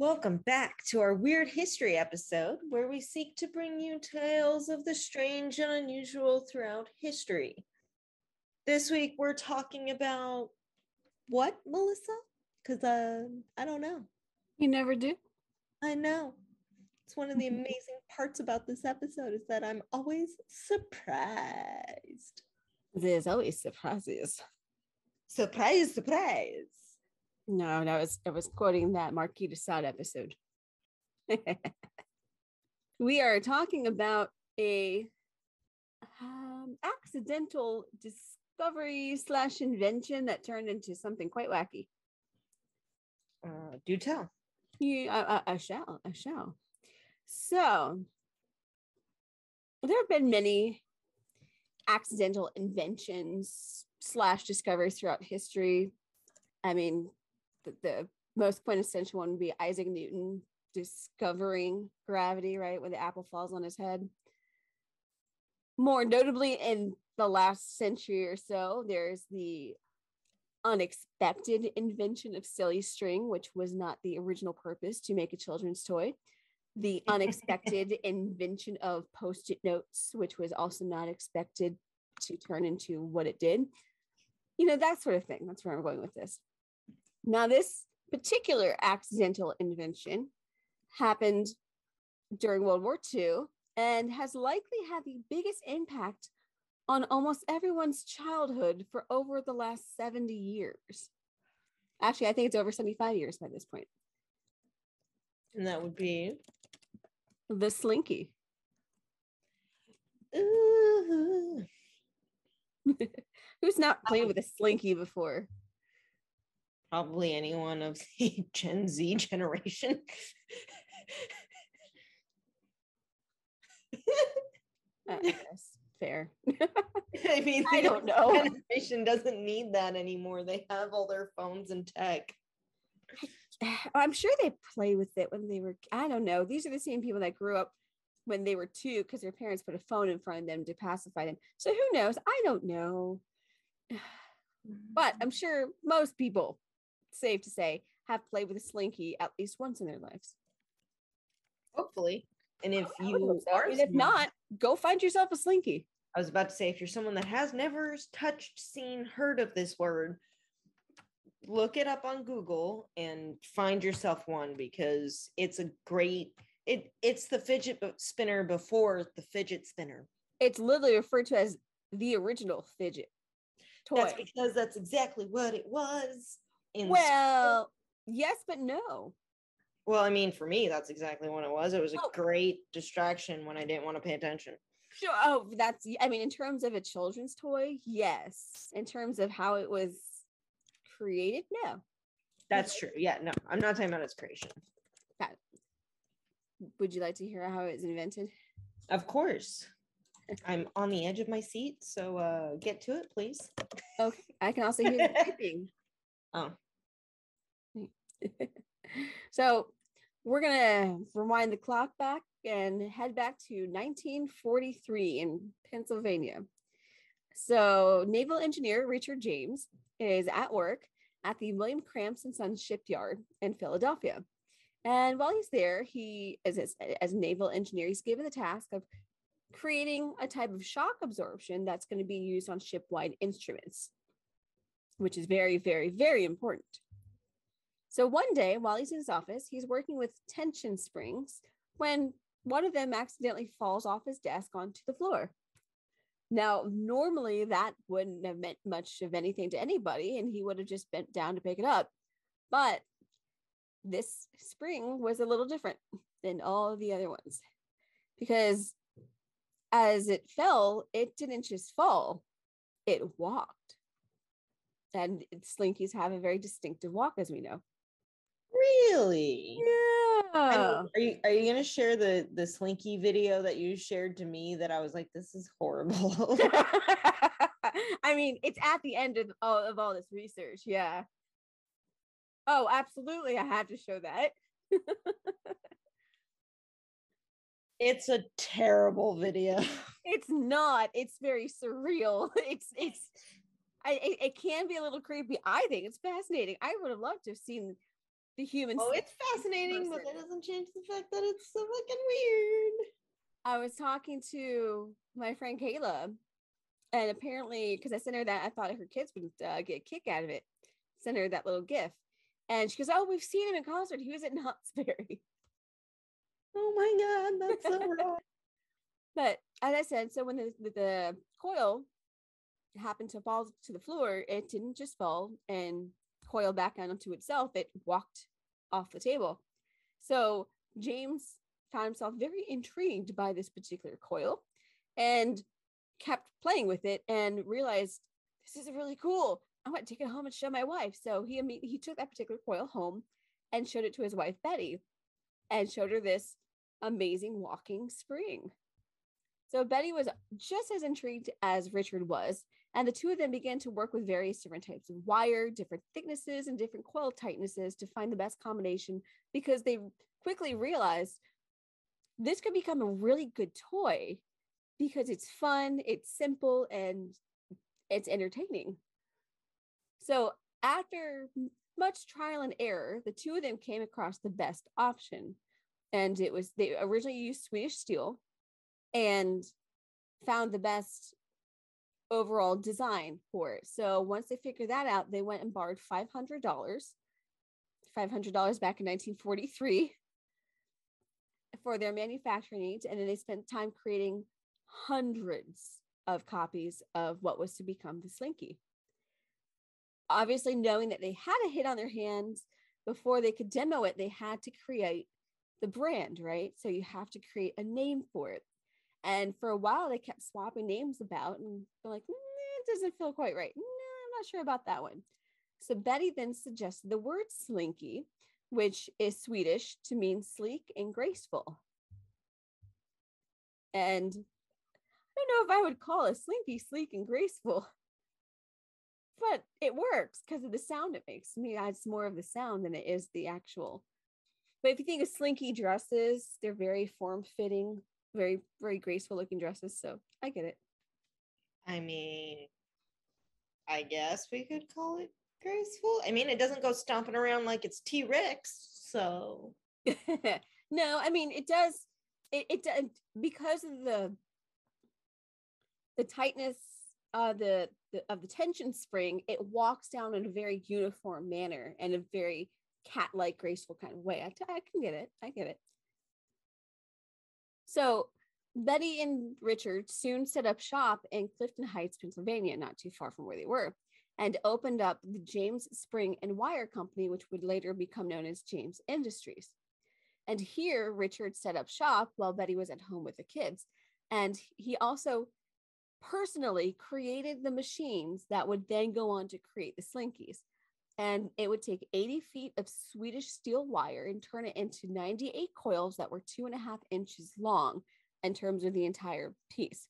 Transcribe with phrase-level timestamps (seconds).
[0.00, 4.86] Welcome back to our Weird History episode, where we seek to bring you tales of
[4.86, 7.66] the strange and unusual throughout history.
[8.66, 10.48] This week, we're talking about
[11.28, 12.16] what, Melissa?
[12.64, 13.24] Because uh,
[13.58, 14.00] I don't know.
[14.56, 15.16] You never do.
[15.84, 16.32] I know.
[17.04, 22.40] It's one of the amazing parts about this episode is that I'm always surprised.
[22.94, 24.40] There's always surprises.
[25.26, 26.79] Surprise, surprise.
[27.50, 30.36] No, no, I was I was quoting that Marquis de Sade episode.
[33.00, 35.08] we are talking about a
[36.22, 41.88] um, accidental discovery slash invention that turned into something quite wacky.
[43.44, 44.30] Uh, do tell.
[44.78, 46.00] Yeah, I, I, I shall.
[46.06, 46.54] I shall.
[47.26, 47.98] So,
[49.82, 50.82] there have been many
[51.88, 55.90] accidental inventions slash discoveries throughout history.
[56.62, 57.10] I mean,
[57.64, 60.42] the, the most quintessential one would be Isaac Newton
[60.74, 62.80] discovering gravity, right?
[62.80, 64.08] When the apple falls on his head.
[65.76, 69.74] More notably, in the last century or so, there's the
[70.64, 75.82] unexpected invention of silly string, which was not the original purpose to make a children's
[75.82, 76.14] toy.
[76.76, 81.76] The unexpected invention of post it notes, which was also not expected
[82.22, 83.62] to turn into what it did.
[84.58, 85.46] You know, that sort of thing.
[85.46, 86.38] That's where I'm going with this.
[87.24, 90.28] Now, this particular accidental invention
[90.98, 91.48] happened
[92.36, 93.42] during World War II
[93.76, 96.30] and has likely had the biggest impact
[96.88, 101.10] on almost everyone's childhood for over the last 70 years.
[102.02, 103.86] Actually, I think it's over 75 years by this point.
[105.54, 106.34] And that would be
[107.48, 108.30] the slinky.
[113.62, 115.46] Who's not played um, with a slinky before?
[116.90, 120.00] Probably anyone of the Gen Z generation.
[125.08, 125.34] Uh, I
[126.00, 126.30] fair.
[127.28, 128.32] I mean, I don't know.
[128.32, 130.42] Generation doesn't need that anymore.
[130.42, 132.34] They have all their phones and tech.
[133.94, 135.76] I'm sure they play with it when they were.
[135.92, 136.44] I don't know.
[136.44, 137.72] These are the same people that grew up
[138.24, 140.74] when they were two because their parents put a phone in front of them to
[140.74, 141.36] pacify them.
[141.58, 142.16] So who knows?
[142.26, 143.20] I don't know.
[144.92, 146.58] But I'm sure most people,
[147.12, 150.34] safe to say, have played with a slinky at least once in their lives.
[151.74, 152.26] Hopefully.
[152.64, 153.54] And if you so.
[153.54, 155.86] are, And if not, go find yourself a slinky.
[156.14, 159.54] I was about to say, if you're someone that has never touched, seen, heard of
[159.54, 160.18] this word,
[161.46, 166.32] look it up on Google and find yourself one because it's a great.
[166.66, 170.06] It it's the fidget spinner before the fidget spinner.
[170.40, 171.56] It's literally referred to as
[171.92, 173.10] the original fidget
[173.88, 173.96] toy.
[173.96, 176.38] That's because that's exactly what it was.
[176.74, 176.92] In school.
[176.92, 177.72] well,
[178.06, 179.12] yes, but no.
[179.86, 181.72] well, I mean, for me, that's exactly what it was.
[181.72, 182.10] It was a Oh.
[182.14, 184.54] great distraction when I didn't want to pay attention.
[184.92, 185.10] Sure.
[185.24, 185.86] Oh, that's.
[186.00, 188.68] I mean, in terms of a children's toy, yes.
[188.72, 189.94] In terms of how it was
[190.96, 191.80] created, no.
[192.50, 192.90] That's true.
[192.96, 194.50] Yeah, no, I'm not talking about its creation.
[196.78, 198.28] Would you like to hear how it was invented?
[198.90, 199.66] Of course.
[200.46, 203.50] I'm on the edge of my seat, so uh get to it, please.
[203.98, 204.22] Okay.
[204.42, 205.68] I can also hear the typing.
[206.32, 206.52] Oh,
[209.30, 209.66] so
[210.24, 216.40] we're gonna rewind the clock back and head back to 1943 in Pennsylvania.
[217.34, 219.68] So naval engineer Richard James
[219.98, 220.82] is at work
[221.24, 224.22] at the William Cramps and Sons shipyard in Philadelphia.
[224.84, 228.82] And while he's there, he as as as naval engineer, he's given the task of
[229.52, 233.90] creating a type of shock absorption that's going to be used on ship-wide instruments,
[235.00, 236.64] which is very, very, very important.
[237.88, 241.40] So one day, while he's in his office, he's working with tension springs
[241.76, 242.12] when
[242.44, 245.30] one of them accidentally falls off his desk onto the floor.
[246.30, 250.68] Now, normally that wouldn't have meant much of anything to anybody, and he would have
[250.68, 251.88] just bent down to pick it up.
[252.50, 252.80] But
[253.84, 255.78] this spring was a little different
[256.22, 257.40] than all the other ones
[258.18, 258.74] because
[259.72, 262.22] as it fell, it didn't just fall,
[262.86, 263.74] it walked.
[264.94, 267.60] And slinkies have a very distinctive walk, as we know.
[268.52, 269.58] really?
[270.32, 270.82] I mean, Yeah.
[270.94, 274.56] are you are you gonna share the the slinky video that you shared to me
[274.56, 276.36] that I was like, this is horrible?
[278.02, 280.62] I mean, it's at the end of all of all this research.
[280.66, 281.04] Yeah.
[282.46, 283.38] Oh, absolutely.
[283.38, 284.30] I have to show that.
[287.78, 289.60] it's a terrible video.
[290.02, 290.88] It's not.
[290.94, 292.30] It's very surreal.
[292.36, 293.10] It's it's
[293.84, 295.38] I it, it can be a little creepy.
[295.44, 296.56] I think it's fascinating.
[296.60, 297.76] I would have loved to have seen
[298.36, 298.76] the human.
[298.80, 302.88] Oh, it's fascinating, but that doesn't change the fact that it's so fucking weird.
[303.44, 306.12] I was talking to my friend Kayla,
[306.92, 309.80] and apparently, because I sent her that, I thought her kids would uh, get a
[309.80, 310.44] kick out of it.
[311.00, 311.92] Sent her that little gif,
[312.48, 314.00] and she goes, "Oh, we've seen him in concert.
[314.00, 315.20] He was at Knott's Berry."
[316.54, 318.18] Oh my god, that's so wrong.
[319.16, 321.82] But as I said, so when the, the, the coil
[322.78, 325.88] happened to fall to the floor, it didn't just fall and
[326.26, 327.52] coil back onto itself.
[327.54, 328.26] It walked
[328.72, 329.40] off the table.
[330.00, 331.36] So James
[331.72, 334.42] found himself very intrigued by this particular coil
[334.96, 335.42] and
[335.98, 338.00] kept playing with it and realized
[338.54, 339.42] this is really cool.
[339.66, 340.96] I want to take it home and show my wife.
[341.00, 343.02] So he he took that particular coil home
[343.52, 344.80] and showed it to his wife Betty
[345.50, 346.36] and showed her this
[346.82, 348.52] amazing walking spring.
[349.50, 352.44] So Betty was just as intrigued as Richard was,
[352.74, 355.82] and the two of them began to work with various different types of wire, different
[355.92, 359.02] thicknesses, and different coil tightnesses to find the best combination
[359.32, 359.78] because they
[360.22, 361.18] quickly realized
[362.18, 364.18] this could become a really good toy
[364.78, 367.14] because it's fun, it's simple, and
[367.88, 368.76] it's entertaining.
[370.00, 370.32] So
[370.62, 371.28] after
[371.78, 375.34] much trial and error, the two of them came across the best option.
[375.92, 378.18] And it was they originally used Swedish steel
[378.94, 379.42] and
[380.24, 381.14] found the best
[382.10, 383.66] overall design for it.
[383.66, 386.44] So once they figured that out, they went and borrowed $500, $500
[387.96, 389.92] back in 1943
[391.62, 392.84] for their manufacturing needs.
[392.84, 394.24] And then they spent time creating
[394.66, 398.58] hundreds of copies of what was to become the Slinky.
[400.08, 402.42] Obviously, knowing that they had a hit on their hands
[402.86, 405.06] before they could demo it, they had to create
[405.60, 406.52] the brand, right?
[406.56, 408.42] So you have to create a name for it.
[409.02, 413.12] And for a while, they kept swapping names about and they're like, it doesn't feel
[413.12, 413.52] quite right.
[413.56, 415.02] No, I'm not sure about that one.
[415.60, 418.06] So Betty then suggested the word slinky,
[418.50, 421.60] which is Swedish to mean sleek and graceful.
[423.72, 427.66] And I don't know if I would call a slinky sleek and graceful,
[429.20, 431.34] but it works because of the sound it makes.
[431.34, 433.82] To me, it's more of the sound than it is the actual.
[434.62, 437.82] But if you think of slinky dresses, they're very form fitting,
[438.14, 440.56] very very graceful looking dresses so i get it.
[441.66, 442.38] I mean
[443.68, 445.10] i guess we could call it
[445.42, 446.00] graceful.
[446.06, 449.54] I mean it doesn't go stomping around like it's t-rex so.
[450.72, 451.74] No i mean it does
[452.30, 452.84] it, it does
[453.20, 454.14] because of the
[455.98, 456.56] the tightness
[457.12, 461.74] uh the, the of the tension spring it walks down in a very uniform manner
[461.80, 462.48] and a very
[462.84, 464.22] cat-like graceful kind of way.
[464.22, 465.10] I, I can get it.
[465.22, 465.58] I get it
[467.70, 468.08] so
[468.56, 473.26] Betty and Richard soon set up shop in Clifton Heights, Pennsylvania, not too far from
[473.26, 473.76] where they were,
[474.18, 478.42] and opened up the James Spring and Wire Company, which would later become known as
[478.42, 479.50] James Industries.
[480.26, 483.66] And here, Richard set up shop while Betty was at home with the kids.
[484.10, 485.28] And he also
[486.02, 490.38] personally created the machines that would then go on to create the slinkies.
[491.00, 495.48] And it would take 80 feet of Swedish steel wire and turn it into 98
[495.54, 497.80] coils that were two and a half inches long
[498.22, 499.88] in terms of the entire piece.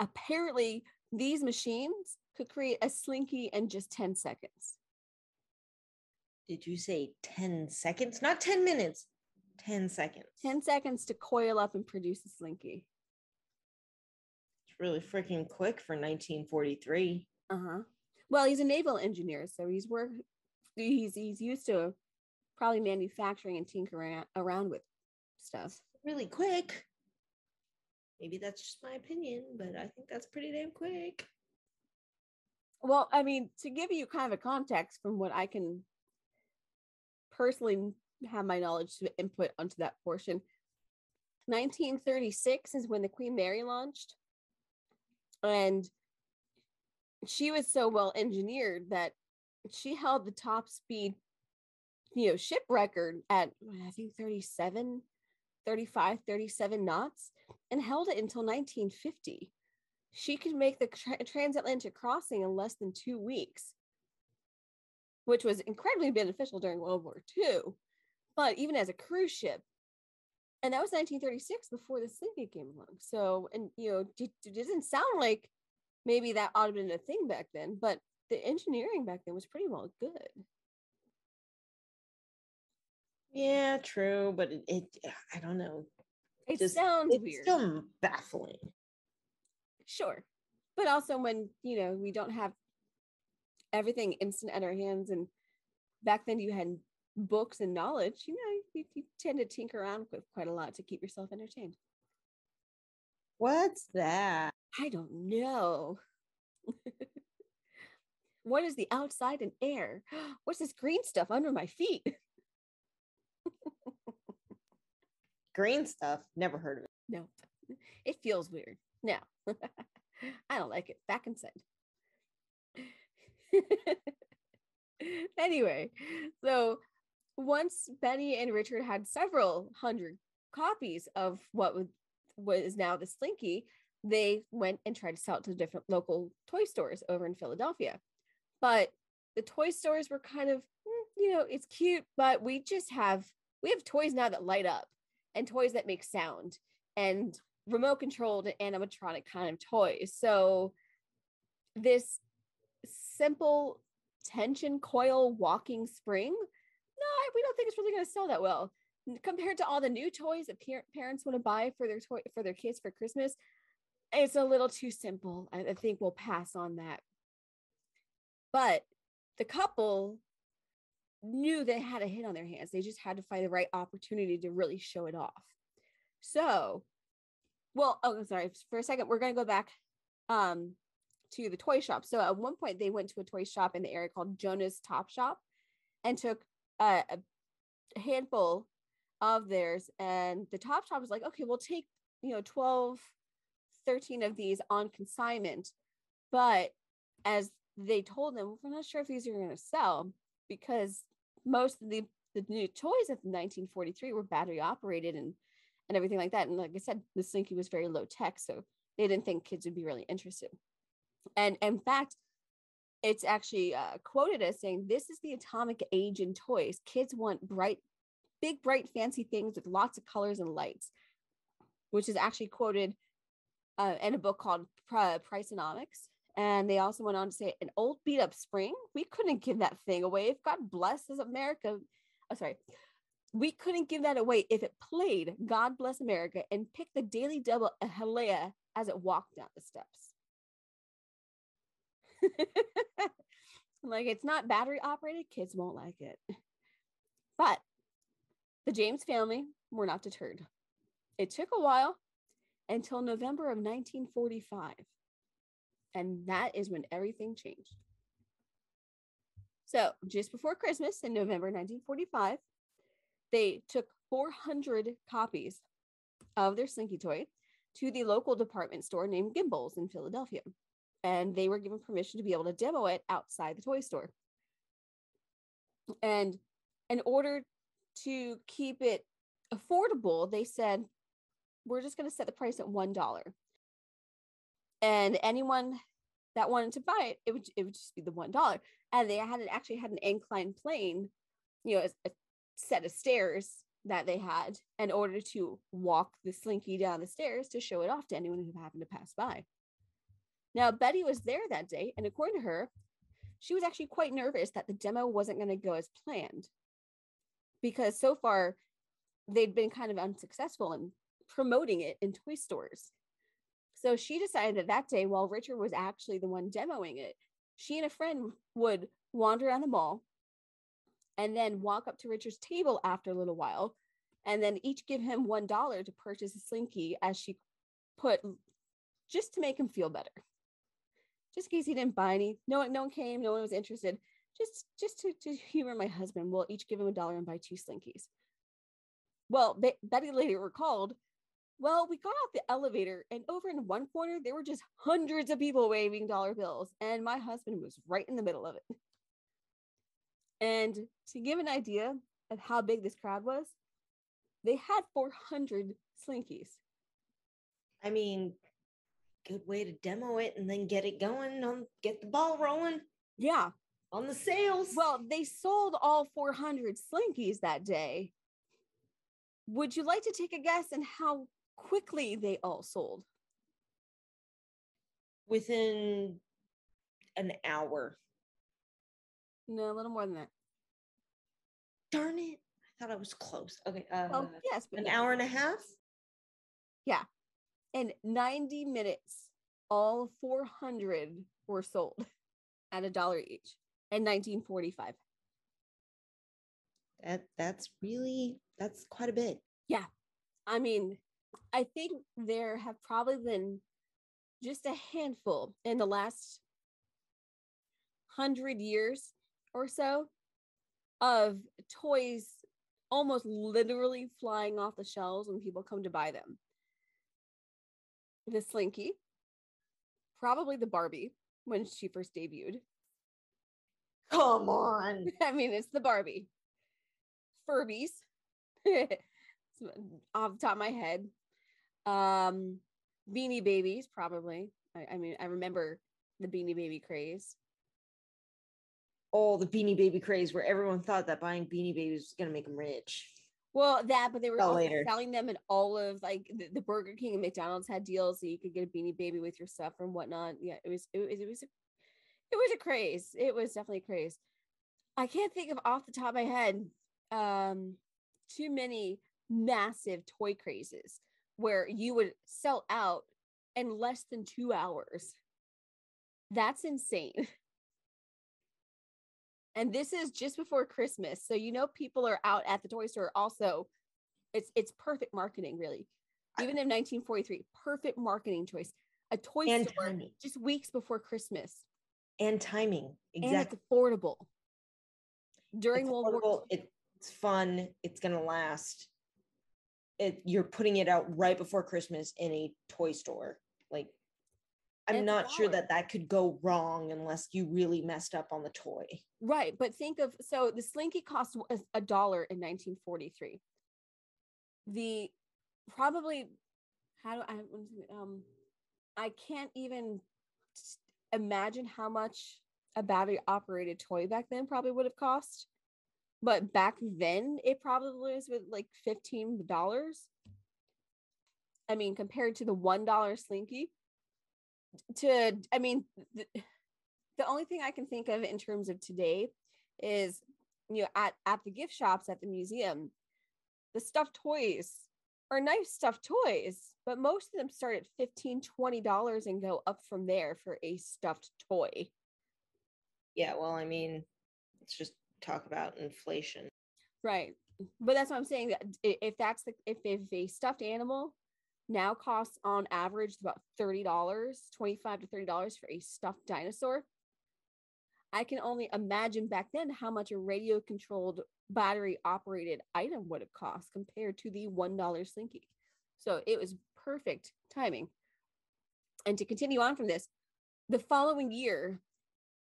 [0.00, 0.82] Apparently,
[1.12, 4.74] these machines could create a slinky in just 10 seconds.
[6.48, 8.20] Did you say 10 seconds?
[8.20, 9.06] Not 10 minutes,
[9.60, 10.26] 10 seconds.
[10.42, 12.84] 10 seconds to coil up and produce a slinky.
[14.66, 17.28] It's really freaking quick for 1943.
[17.50, 17.78] Uh huh.
[18.30, 20.10] Well, he's a naval engineer, so he's work.
[20.76, 21.94] He's he's used to
[22.56, 24.82] probably manufacturing and tinkering around with
[25.40, 25.74] stuff.
[26.04, 26.86] Really quick.
[28.20, 31.26] Maybe that's just my opinion, but I think that's pretty damn quick.
[32.82, 35.82] Well, I mean, to give you kind of a context from what I can
[37.32, 37.92] personally
[38.30, 40.40] have my knowledge to input onto that portion,
[41.46, 44.14] 1936 is when the Queen Mary launched.
[45.42, 45.88] And
[47.28, 49.12] she was so well engineered that
[49.72, 51.14] she held the top speed
[52.14, 53.50] you know ship record at
[53.86, 55.02] i think 37
[55.66, 57.30] 35 37 knots
[57.70, 59.50] and held it until 1950
[60.12, 63.72] she could make the tra- transatlantic crossing in less than two weeks
[65.24, 67.60] which was incredibly beneficial during world war ii
[68.36, 69.62] but even as a cruise ship.
[70.62, 72.96] And that was 1936 before the slinky came along.
[72.98, 75.48] So and you know it, it doesn't sound like
[76.04, 77.98] maybe that ought to have been a thing back then, but
[78.30, 80.44] the engineering back then was pretty well good.
[83.32, 84.84] Yeah, true, but it, it
[85.34, 85.86] I don't know.
[86.46, 87.42] It just sounds it's weird.
[87.42, 88.58] still baffling.
[89.86, 90.22] Sure.
[90.76, 92.52] But also when, you know, we don't have
[93.72, 95.26] everything instant at our hands and
[96.04, 96.76] back then you had
[97.16, 100.74] books and knowledge, you know, you, you tend to tinker around with quite a lot
[100.74, 101.76] to keep yourself entertained.
[103.38, 104.52] What's that?
[104.78, 105.98] I don't know.
[108.42, 110.02] what is the outside and air?
[110.44, 112.06] What's this green stuff under my feet?
[115.54, 116.20] Green stuff.
[116.36, 116.90] Never heard of it.
[117.08, 117.28] No,
[118.04, 118.76] it feels weird.
[119.04, 119.16] No,
[120.50, 120.98] I don't like it.
[121.06, 121.52] Back inside.
[125.38, 125.90] anyway,
[126.44, 126.78] so
[127.36, 130.18] once Benny and Richard had several hundred
[130.52, 131.86] copies of what was,
[132.36, 133.66] what is now the Slinky,
[134.02, 137.98] they went and tried to sell it to different local toy stores over in Philadelphia.
[138.60, 138.92] But
[139.36, 143.26] the toy stores were kind of, mm, you know, it's cute, but we just have
[143.62, 144.86] we have toys now that light up
[145.34, 146.58] and toys that make sound
[146.96, 150.12] and remote controlled animatronic kind of toys.
[150.14, 150.72] So
[151.74, 152.20] this
[152.84, 153.80] simple
[154.24, 158.70] tension coil walking spring, no, we don't think it's really going to sell that well
[159.22, 160.62] compared to all the new toys that
[160.94, 163.36] parents want to buy for their toy for their kids for Christmas.
[164.12, 165.48] It's a little too simple.
[165.52, 167.00] I, I think we'll pass on that.
[168.52, 168.84] But
[169.38, 170.18] the couple
[171.22, 172.70] knew they had a hit on their hands.
[172.70, 175.42] They just had to find the right opportunity to really show it off.
[176.20, 176.82] So,
[177.74, 178.50] well, oh, sorry.
[178.70, 179.68] For a second, we're going to go back
[180.28, 180.72] um,
[181.32, 182.04] to the toy shop.
[182.04, 184.80] So at one point, they went to a toy shop in the area called Jonah's
[184.80, 185.40] Top Shop
[186.04, 186.44] and took
[186.80, 188.66] a, a handful
[189.20, 189.90] of theirs.
[189.98, 191.86] And the Top Shop was like, okay, we'll take,
[192.22, 192.98] you know, 12,
[193.86, 195.72] 13 of these on consignment.
[196.30, 196.72] But
[197.24, 200.10] as they told them, we're not sure if these are going to sell
[200.48, 201.04] because
[201.44, 202.04] most of the
[202.34, 205.34] the new toys of 1943 were battery operated and
[205.88, 206.48] and everything like that.
[206.48, 208.64] And like I said, the Slinky was very low tech, so
[208.96, 210.48] they didn't think kids would be really interested.
[211.36, 212.16] And in fact,
[213.02, 216.80] it's actually uh, quoted as saying, "This is the atomic age in toys.
[216.86, 217.78] Kids want bright,
[218.44, 220.90] big, bright, fancy things with lots of colors and lights,"
[221.92, 222.92] which is actually quoted
[223.78, 226.08] uh, in a book called Priceonomics.
[226.36, 229.60] And they also went on to say, an old beat up spring, we couldn't give
[229.60, 230.26] that thing away.
[230.26, 231.78] If God blesses America,
[232.30, 232.56] oh, sorry,
[233.32, 237.40] we couldn't give that away if it played God Bless America and picked the daily
[237.40, 240.14] double of Hialeah as it walked down the steps.
[243.82, 246.18] like it's not battery operated, kids won't like it.
[247.36, 247.58] But
[248.66, 250.44] the James family were not deterred.
[251.18, 251.96] It took a while
[252.68, 254.74] until November of 1945
[255.94, 257.76] and that is when everything changed.
[259.64, 262.38] So, just before Christmas in November 1945,
[263.32, 265.60] they took 400 copies
[266.36, 267.26] of their Slinky toy
[267.76, 270.40] to the local department store named Gimbels in Philadelphia.
[271.02, 274.10] And they were given permission to be able to demo it outside the toy store.
[276.02, 276.38] And
[276.88, 277.42] in order
[278.04, 279.04] to keep it
[279.52, 280.84] affordable, they said,
[281.66, 283.22] we're just going to set the price at $1
[284.84, 285.80] and anyone
[286.34, 288.60] that wanted to buy it, it would it would just be the one dollar.
[288.92, 291.08] And they had actually had an inclined plane,
[291.64, 292.12] you know, a, a
[292.56, 293.48] set of stairs
[293.86, 297.90] that they had in order to walk the slinky down the stairs to show it
[297.90, 299.44] off to anyone who happened to pass by.
[300.54, 302.70] Now, Betty was there that day, and according to her,
[303.40, 306.48] she was actually quite nervous that the demo wasn't going to go as planned
[307.64, 308.54] because so far
[309.26, 310.92] they'd been kind of unsuccessful in
[311.26, 312.92] promoting it in toy stores.
[313.72, 317.16] So she decided that that day, while Richard was actually the one demoing it,
[317.56, 320.02] she and a friend would wander around the mall
[321.16, 323.74] and then walk up to Richard's table after a little while
[324.26, 327.38] and then each give him one dollar to purchase a slinky as she
[327.96, 328.20] put
[329.10, 330.10] just to make him feel better
[331.34, 333.52] just in case he didn't buy any no one no one came no one was
[333.52, 333.98] interested
[334.36, 337.38] just just to, to humor my husband we'll each give him a dollar and buy
[337.38, 338.08] two slinkies
[339.28, 340.94] well Be- betty later recalled
[341.60, 345.30] well, we got off the elevator, and over in one corner, there were just hundreds
[345.30, 348.76] of people waving dollar bills, and my husband was right in the middle of it.
[350.40, 350.74] And
[351.12, 351.94] to give an idea
[352.30, 353.46] of how big this crowd was,
[354.42, 355.74] they had 400
[356.06, 356.48] slinkies.
[357.82, 358.34] I mean,
[359.26, 362.80] good way to demo it and then get it going on, get the ball rolling.
[363.16, 363.50] Yeah.
[363.94, 364.70] On the sales.
[364.74, 368.12] Well, they sold all 400 slinkies that day.
[369.46, 373.02] Would you like to take a guess on how quickly they all sold.
[375.28, 376.20] Within
[377.16, 377.96] an hour.
[379.48, 380.28] No, a little more than that.
[381.92, 382.38] Darn it.
[382.80, 383.56] I thought I was close.
[383.66, 383.84] Okay.
[383.92, 385.58] Uh, well, yes, an hour and a half?
[386.86, 387.02] Yeah.
[387.72, 389.28] In 90 minutes,
[389.70, 392.04] all 400 were sold
[392.72, 393.54] at a dollar each
[393.94, 394.94] in 1945.
[397.04, 399.38] that that's really that's quite a bit.
[399.68, 399.84] Yeah.
[400.46, 400.98] I mean,
[401.52, 403.60] I think there have probably been
[404.42, 406.40] just a handful in the last
[408.08, 409.12] hundred years
[409.52, 410.06] or so
[411.00, 411.38] of
[411.82, 412.26] toys
[412.90, 416.38] almost literally flying off the shelves when people come to buy them.
[418.26, 418.92] The Slinky,
[420.18, 421.12] probably the Barbie
[421.44, 422.60] when she first debuted.
[424.14, 425.10] Come on.
[425.22, 426.26] I mean, it's the Barbie.
[427.48, 427.90] Furbies.
[430.14, 431.06] Off the top of my head.
[431.86, 432.58] Um,
[433.12, 434.50] Beanie Babies, probably.
[434.76, 435.78] I, I mean, I remember
[436.20, 437.36] the Beanie Baby craze.
[439.16, 442.46] Oh, the beanie baby craze where everyone thought that buying beanie babies was gonna make
[442.46, 443.12] them rich.
[443.52, 447.12] Well, that, but they were selling them in all of like the, the Burger King
[447.12, 449.94] and McDonald's had deals so you could get a beanie baby with your stuff and
[449.94, 450.34] whatnot.
[450.40, 451.46] Yeah, it was it was it was a,
[452.34, 453.14] it was a craze.
[453.16, 454.18] It was definitely a craze.
[454.96, 456.66] I can't think of off the top of my head
[457.12, 457.74] um
[458.34, 458.98] too many
[459.30, 461.00] massive toy crazes
[461.36, 463.04] where you would sell out
[463.54, 465.14] in less than two hours.
[466.30, 467.12] That's insane.
[469.56, 471.22] And this is just before Christmas.
[471.24, 473.68] So you know people are out at the toy store also.
[474.32, 475.86] It's it's perfect marketing, really.
[476.40, 478.72] Even in 1943, perfect marketing choice.
[479.12, 481.64] A toy And store just weeks before Christmas.
[482.20, 482.96] And timing.
[483.14, 483.58] And Exactly.
[483.58, 484.16] it's affordable.
[485.58, 487.68] During It's World War affordable, It's fun.
[487.82, 488.88] It's gonna last.
[489.98, 493.38] It you're putting it out right before Christmas in a toy store.
[493.70, 493.88] Like
[494.88, 498.28] I'm And it's not sure that that could go wrong unless you really messed up
[498.32, 498.84] on the toy.
[499.20, 503.40] Right, but think of so the Slinky cost was a dollar in 1943.
[504.66, 505.10] The
[505.68, 506.26] probably
[507.02, 507.34] how do I
[507.92, 508.22] um
[508.96, 510.00] I can't even
[511.14, 512.38] imagine how much
[512.76, 515.46] a battery operated toy back then probably would have cost.
[516.22, 519.46] But back then it probably was with like $15.
[521.68, 523.70] I mean, compared to the $1 Slinky
[524.96, 525.84] to I mean
[526.16, 526.28] th-
[527.18, 529.28] the only thing I can think of in terms of today
[529.82, 530.20] is
[530.68, 532.90] you know at at the gift shops at the museum,
[533.74, 534.72] the stuffed toys
[535.34, 539.62] are nice stuffed toys, but most of them start at $15, 20 dollars and go
[539.66, 541.88] up from there for a stuffed toy.
[543.14, 544.04] Yeah, well, I mean,
[544.60, 546.48] let's just talk about inflation.
[547.02, 547.34] Right.
[547.80, 551.14] But that's what I'm saying that if that's the if, if a stuffed animal
[551.68, 555.26] now costs on average about $30, 25 to $30
[555.58, 556.84] for a stuffed dinosaur,
[558.12, 563.20] I can only imagine back then how much a radio controlled battery operated item would
[563.20, 565.46] have cost compared to the $1 Slinky.
[565.98, 566.54] So it was
[566.84, 567.88] perfect timing.
[569.06, 570.08] And to continue on from this,
[570.68, 571.80] the following year,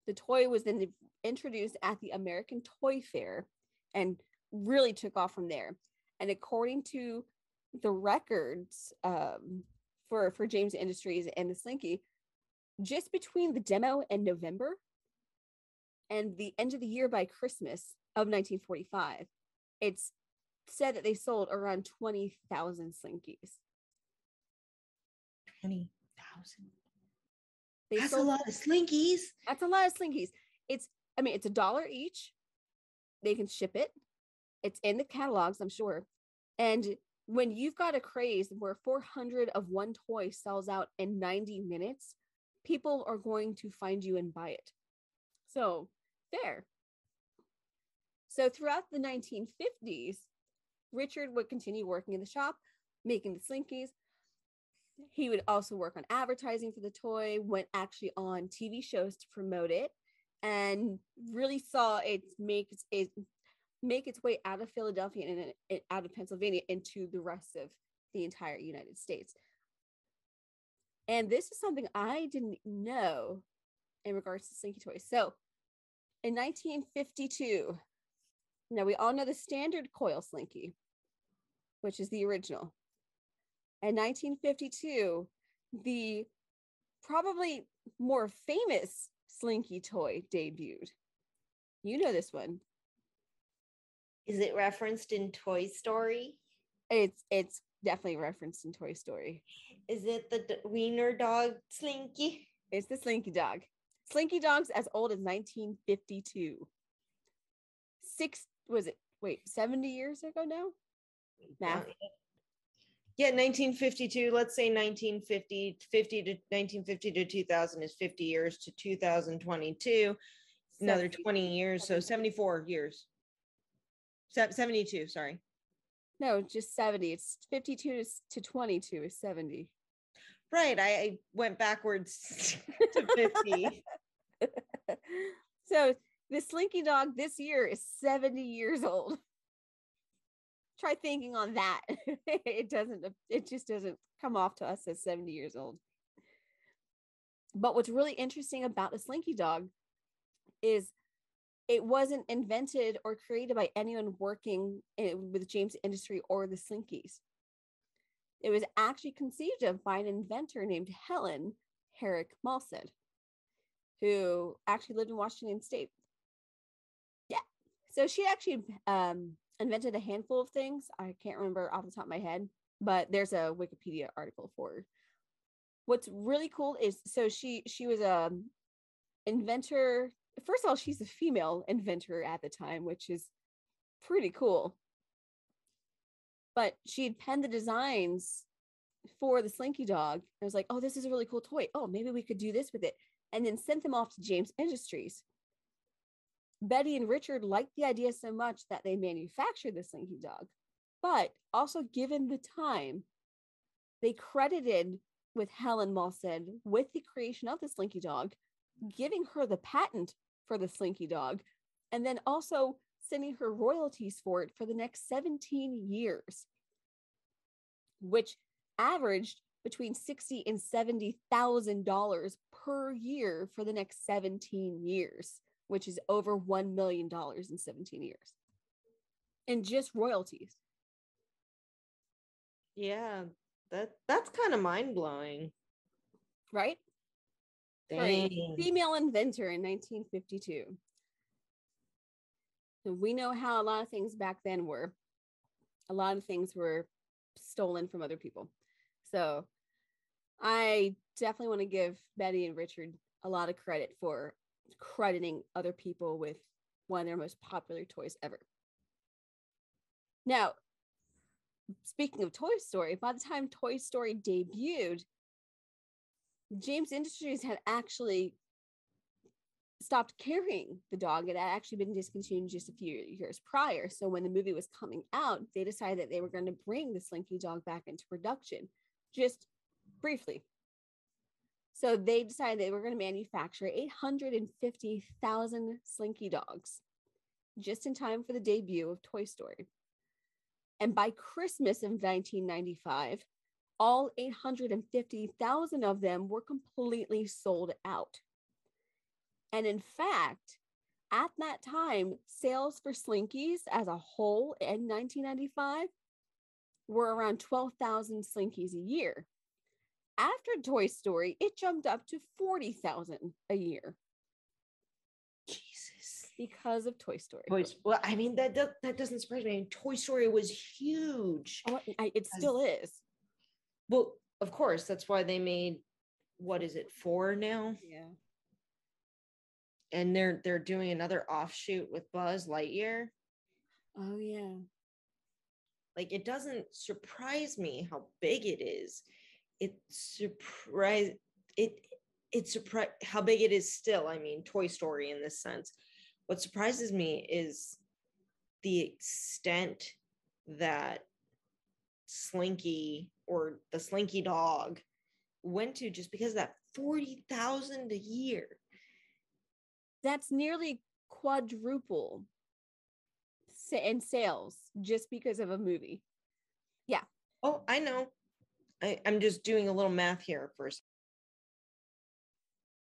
[0.07, 0.88] the toy was then
[1.23, 3.47] introduced at the American Toy Fair
[3.93, 4.17] and
[4.51, 5.75] really took off from there.
[6.19, 7.23] And according to
[7.81, 9.63] the records um,
[10.09, 12.01] for for James Industries and the Slinky,
[12.81, 14.77] just between the demo and November
[16.09, 19.25] and the end of the year by Christmas of 1945,
[19.82, 20.12] it's
[20.69, 23.51] said that they sold around 20,000 Slinkies.
[25.62, 25.89] Twenty
[26.39, 26.67] thousand.
[27.89, 29.19] They That's a lot of slinkies.
[29.47, 30.29] That's a lot of slinkies.
[30.67, 32.34] It's, I mean, it's a dollar each.
[33.23, 33.91] They can ship it.
[34.63, 36.05] It's in the catalogs, I'm sure.
[36.58, 41.62] And when you've got a craze where 400 of one toy sells out in 90
[41.62, 42.15] minutes,
[42.65, 44.71] people are going to find you and buy it.
[45.47, 45.89] So,
[46.32, 46.65] there.
[48.39, 50.15] So, throughout the 1950s,
[50.93, 52.56] Richard would continue working in the shop,
[53.04, 53.89] making the slinkies.
[55.12, 59.28] He would also work on advertising for the toy, went actually on TV shows to
[59.30, 59.91] promote it,
[60.41, 60.99] and
[61.34, 63.12] really saw it make it
[63.84, 67.69] make its way out of Philadelphia and it- out of Pennsylvania into the rest of
[68.13, 69.36] the entire United States.
[71.10, 73.43] And this is something I didn't know
[74.06, 75.06] in regards to Slinky toys.
[75.06, 75.34] So,
[76.23, 77.78] in 1952,
[78.69, 80.73] now we all know the standard coil Slinky,
[81.82, 82.73] which is the original.
[83.82, 85.27] In 1952,
[85.84, 86.25] the
[87.03, 87.65] probably
[87.99, 90.89] more famous Slinky toy debuted.
[91.84, 92.60] You know this one.
[94.27, 96.36] Is it referenced in Toy Story?
[96.89, 99.41] It's it's definitely referenced in Toy Story.
[99.88, 102.47] Is it the d- wiener dog Slinky?
[102.71, 103.62] It's the Slinky Dog.
[104.12, 106.67] Slinky Dog's as old as 1952.
[108.03, 108.97] Six was it?
[109.21, 110.67] Wait, 70 years ago now?
[111.60, 111.86] Math.
[113.17, 114.32] Yeah, 1952.
[114.32, 120.15] Let's say 1950, 50 to 1950 to 2000 is 50 years to 2022.
[120.82, 123.08] Another 20 years, so 74 years.
[124.29, 125.39] Se- 72, sorry.
[126.21, 127.12] No, just 70.
[127.12, 129.67] It's 52 to, to 22 is 70.
[130.51, 130.79] Right.
[130.79, 132.58] I, I went backwards
[132.93, 133.84] to 50.
[135.65, 135.93] so
[136.29, 139.17] the Slinky Dog this year is 70 years old.
[140.79, 141.81] Try thinking on that.
[142.27, 145.77] it doesn't, it just doesn't come off to us as 70 years old.
[147.55, 149.67] But what's really interesting about the Slinky Dog
[150.61, 150.91] is
[151.67, 157.19] it wasn't invented or created by anyone working in, with James Industry or the Slinkies.
[158.41, 161.53] It was actually conceived of by an inventor named Helen
[161.93, 162.89] Herrick Malsed,
[164.01, 165.89] who actually lived in Washington State.
[167.91, 170.86] So she actually um, invented a handful of things.
[170.99, 172.47] I can't remember off the top of my head,
[172.82, 174.86] but there's a Wikipedia article for her.
[175.86, 178.30] What's really cool is so she she was a
[179.25, 180.12] inventor.
[180.45, 183.25] First of all, she's a female inventor at the time, which is
[184.04, 184.75] pretty cool.
[186.56, 188.43] But she had penned the designs
[189.19, 190.21] for the Slinky Dog.
[190.41, 191.67] I was like, oh, this is a really cool toy.
[191.73, 192.93] Oh, maybe we could do this with it.
[193.34, 195.23] And then sent them off to James Industries.
[196.62, 200.48] Betty and Richard liked the idea so much that they manufactured the Slinky Dog.
[201.02, 203.04] But also, given the time,
[204.02, 205.00] they credited
[205.36, 208.34] with Helen Malsed with the creation of the Slinky Dog,
[208.98, 210.13] giving her the patent
[210.48, 211.39] for the Slinky Dog,
[211.91, 216.45] and then also sending her royalties for it for the next 17 years,
[218.02, 218.36] which
[218.78, 225.88] averaged between sixty and seventy thousand dollars per year for the next 17 years, which
[225.88, 228.34] is over one million dollars in 17 years.
[229.47, 230.58] And just royalties.
[232.75, 233.23] Yeah,
[233.71, 235.51] that that's kind of mind blowing.
[236.51, 236.77] right?
[237.89, 238.55] Dang.
[238.58, 240.63] female inventor in 1952.
[242.84, 244.93] So we know how a lot of things back then were.
[245.89, 246.88] A lot of things were
[247.38, 248.49] stolen from other people.
[249.12, 249.45] So
[250.41, 254.34] I definitely want to give Betty and Richard a lot of credit for
[254.77, 256.38] crediting other people with
[256.88, 258.39] one of their most popular toys ever.
[260.25, 260.53] Now,
[261.84, 265.03] speaking of Toy Story, by the time Toy Story debuted,
[266.58, 268.34] James Industries had actually
[269.82, 271.29] stopped carrying the dog.
[271.29, 273.88] It had actually been discontinued just a few years prior.
[273.88, 276.93] So when the movie was coming out, they decided that they were going to bring
[276.93, 278.67] the Slinky dog back into production,
[279.15, 279.47] just
[280.01, 280.43] briefly.
[281.79, 286.81] So they decided they were going to manufacture 850,000 Slinky dogs
[287.57, 289.69] just in time for the debut of Toy Story.
[290.81, 293.23] And by Christmas of 1995,
[293.79, 298.19] all 850,000 of them were completely sold out.
[299.53, 300.57] And in fact,
[301.13, 305.87] at that time, sales for Slinkies as a whole in 1995
[306.89, 309.25] were around 12,000 Slinkies a year.
[310.19, 313.95] After Toy Story, it jumped up to 40,000 a year
[315.47, 316.27] Jesus.
[316.38, 317.43] because of Toy Story.
[317.49, 317.75] Toys.
[317.86, 319.51] Well, I mean that does, that doesn't surprise me.
[319.51, 321.63] I mean, Toy Story was huge.
[321.69, 322.91] Oh, I- it still is.
[323.88, 325.77] Well, of course, that's why they made
[326.38, 328.08] what is it four now, Yeah.
[329.91, 333.08] and they're they're doing another offshoot with Buzz Lightyear.
[333.97, 334.55] Oh, yeah.
[335.97, 339.01] Like it doesn't surprise me how big it is.
[339.60, 341.12] It surprise
[341.58, 341.80] it
[342.32, 344.08] it surprise how big it is still.
[344.08, 345.72] I mean, Toy Story in this sense.
[346.28, 347.78] What surprises me is
[348.63, 349.93] the extent
[350.48, 351.00] that
[352.06, 354.80] Slinky or the Slinky dog
[355.43, 358.48] went to just because of that 40,000 a year.
[360.04, 362.24] That's nearly quadruple
[363.72, 366.02] in sales just because of a movie.
[366.88, 367.02] Yeah.
[367.43, 368.08] Oh, I know.
[368.81, 370.81] I, I'm just doing a little math here first.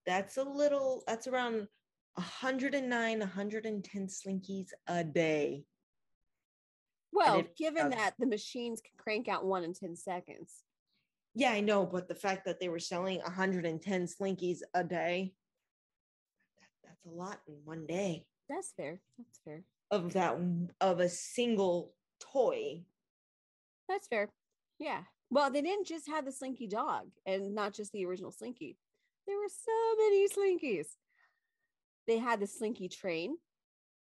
[0.05, 1.67] That's a little, that's around
[2.15, 5.63] 109, 110 slinkies a day.
[7.11, 10.63] Well, it- given uh, that the machines can crank out one in 10 seconds.
[11.33, 15.33] Yeah, I know, but the fact that they were selling 110 slinkies a day,
[16.59, 19.01] that, that's a lot in one day That's fair.
[19.17, 19.63] That's fair.
[19.91, 20.37] of that
[20.79, 22.85] of a single toy.
[23.89, 24.29] That's fair.
[24.79, 25.01] Yeah.
[25.35, 28.77] Well, they didn't just have the Slinky dog and not just the original Slinky.
[29.27, 30.87] There were so many Slinkies.
[32.07, 33.35] They had the Slinky train,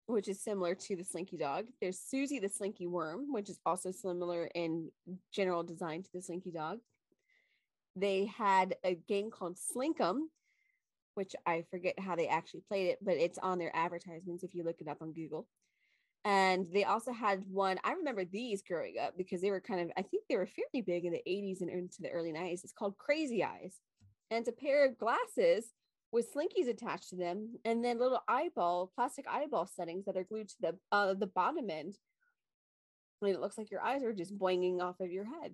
[0.08, 1.66] which is similar to the Slinky dog.
[1.80, 4.90] There's Susie the Slinky worm, which is also similar in
[5.32, 6.80] general design to the Slinky dog.
[7.96, 10.22] They had a game called Slinkum,
[11.14, 14.64] which I forget how they actually played it, but it's on their advertisements if you
[14.64, 15.48] look it up on Google.
[16.24, 19.92] And they also had one, I remember these growing up because they were kind of,
[19.98, 22.64] I think they were fairly big in the 80s and into the early 90s.
[22.64, 23.80] It's called Crazy Eyes.
[24.30, 25.66] And it's a pair of glasses
[26.12, 30.50] with slinkies attached to them and then little eyeball, plastic eyeball settings that are glued
[30.50, 31.98] to the uh, the bottom end.
[33.22, 35.54] I mean, it looks like your eyes are just boinging off of your head.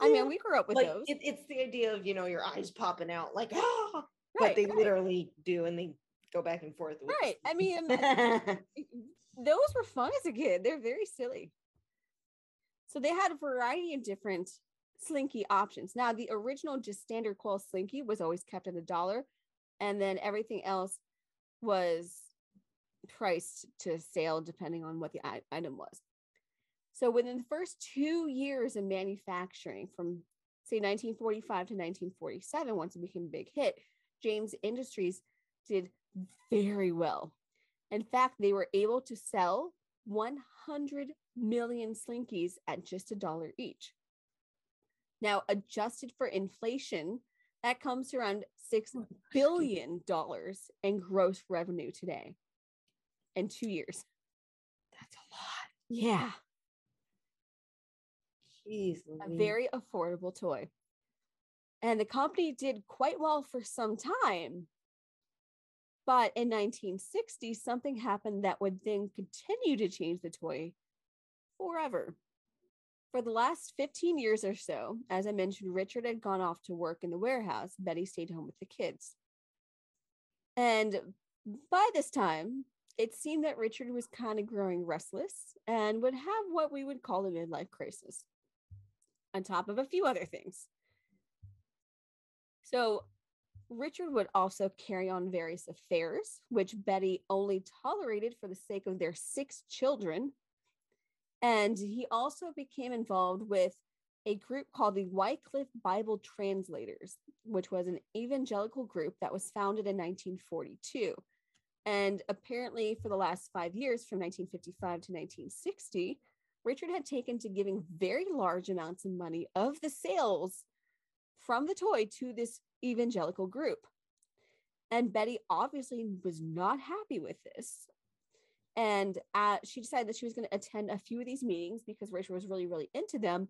[0.00, 1.04] I mean, we grew up with like, those.
[1.06, 4.04] It, it's the idea of, you know, your eyes popping out like, ah,
[4.40, 4.76] Right, but they right.
[4.76, 5.94] literally do and they
[6.32, 6.96] go back and forth.
[7.00, 7.36] with Right.
[7.44, 7.86] I mean,
[9.36, 10.62] those were fun as a kid.
[10.62, 11.52] They're very silly.
[12.86, 14.50] So they had a variety of different
[14.98, 15.96] slinky options.
[15.96, 19.24] Now, the original just standard coil slinky was always kept at a dollar,
[19.80, 20.98] and then everything else
[21.60, 22.12] was
[23.08, 26.00] priced to sale depending on what the item was.
[26.92, 30.22] So within the first two years of manufacturing, from
[30.64, 33.78] say 1945 to 1947, once it became a big hit,
[34.22, 35.22] James Industries
[35.66, 35.88] did
[36.50, 37.32] very well.
[37.92, 39.72] In fact, they were able to sell
[40.06, 43.92] 100 million slinkies at just a dollar each.
[45.20, 47.20] Now, adjusted for inflation,
[47.62, 52.34] that comes to around six oh, billion dollars in gross revenue today
[53.36, 54.04] in two years.
[54.98, 55.68] That's a lot.
[55.88, 56.30] Yeah,
[58.66, 60.68] Jeez, a very affordable toy.
[61.82, 64.66] And the company did quite well for some time.
[66.04, 70.72] But in 1960, something happened that would then continue to change the toy
[71.58, 72.16] forever.
[73.12, 76.74] For the last 15 years or so, as I mentioned, Richard had gone off to
[76.74, 77.74] work in the warehouse.
[77.78, 79.14] Betty stayed home with the kids.
[80.56, 80.98] And
[81.70, 82.64] by this time,
[82.98, 87.02] it seemed that Richard was kind of growing restless and would have what we would
[87.02, 88.24] call a midlife crisis,
[89.34, 90.66] on top of a few other things.
[92.62, 93.04] So,
[93.72, 98.98] Richard would also carry on various affairs, which Betty only tolerated for the sake of
[98.98, 100.32] their six children.
[101.40, 103.74] And he also became involved with
[104.26, 109.86] a group called the Wycliffe Bible Translators, which was an evangelical group that was founded
[109.86, 111.14] in 1942.
[111.84, 116.20] And apparently, for the last five years, from 1955 to 1960,
[116.64, 120.62] Richard had taken to giving very large amounts of money of the sales
[121.40, 123.86] from the toy to this evangelical group.
[124.90, 127.86] And Betty obviously was not happy with this.
[128.76, 131.82] And uh, she decided that she was going to attend a few of these meetings
[131.86, 133.48] because Rachel was really, really into them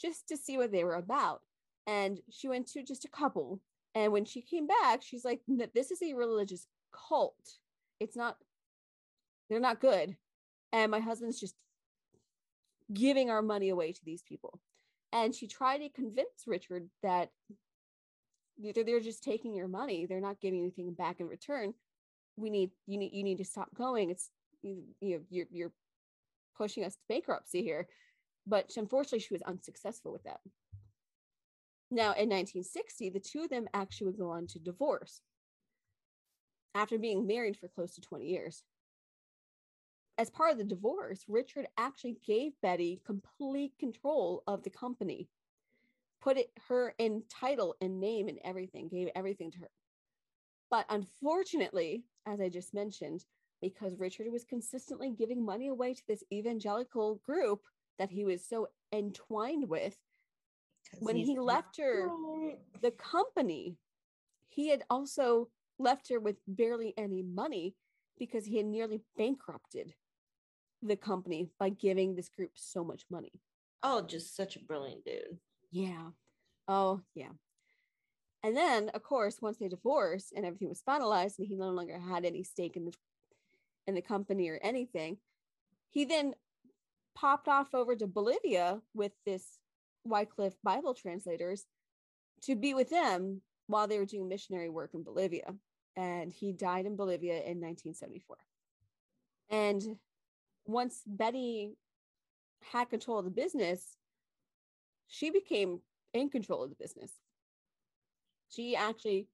[0.00, 1.40] just to see what they were about.
[1.86, 3.60] And she went to just a couple.
[3.94, 5.40] And when she came back, she's like,
[5.74, 7.58] This is a religious cult.
[8.00, 8.36] It's not,
[9.48, 10.16] they're not good.
[10.72, 11.54] And my husband's just
[12.92, 14.60] giving our money away to these people.
[15.12, 17.30] And she tried to convince Richard that
[18.58, 20.06] they're, they're just taking your money.
[20.06, 21.74] They're not giving anything back in return.
[22.36, 24.10] We need you need you need to stop going.
[24.10, 24.30] It's
[24.62, 25.72] you, you know, you're you're
[26.56, 27.88] pushing us to bankruptcy here.
[28.46, 30.40] But unfortunately, she was unsuccessful with that.
[31.90, 35.20] Now, in 1960, the two of them actually would go on to divorce
[36.74, 38.62] after being married for close to 20 years.
[40.18, 45.28] As part of the divorce, Richard actually gave Betty complete control of the company,
[46.22, 49.70] put it her in title and name and everything, gave everything to her.
[50.70, 53.24] But unfortunately, as I just mentioned,
[53.60, 57.60] because Richard was consistently giving money away to this evangelical group
[57.98, 59.96] that he was so entwined with,
[60.98, 62.10] when he left her,
[62.80, 63.76] the company,
[64.48, 67.74] he had also left her with barely any money
[68.18, 69.94] because he had nearly bankrupted
[70.82, 73.32] the company by giving this group so much money.
[73.82, 75.38] Oh, just such a brilliant dude.
[75.72, 76.10] Yeah.
[76.68, 77.30] Oh, yeah.
[78.44, 81.98] And then, of course, once they divorced and everything was finalized and he no longer
[81.98, 82.92] had any stake in the
[83.86, 85.16] in the company or anything,
[85.90, 86.34] he then
[87.14, 89.58] popped off over to Bolivia with this
[90.04, 91.64] Wycliffe Bible translators
[92.42, 95.54] to be with them while they were doing missionary work in Bolivia.
[95.96, 98.36] And he died in Bolivia in 1974.
[99.50, 99.82] And
[100.64, 101.76] once Betty
[102.72, 103.96] had control of the business,
[105.12, 105.80] she became
[106.14, 107.12] in control of the business.
[108.48, 109.28] She actually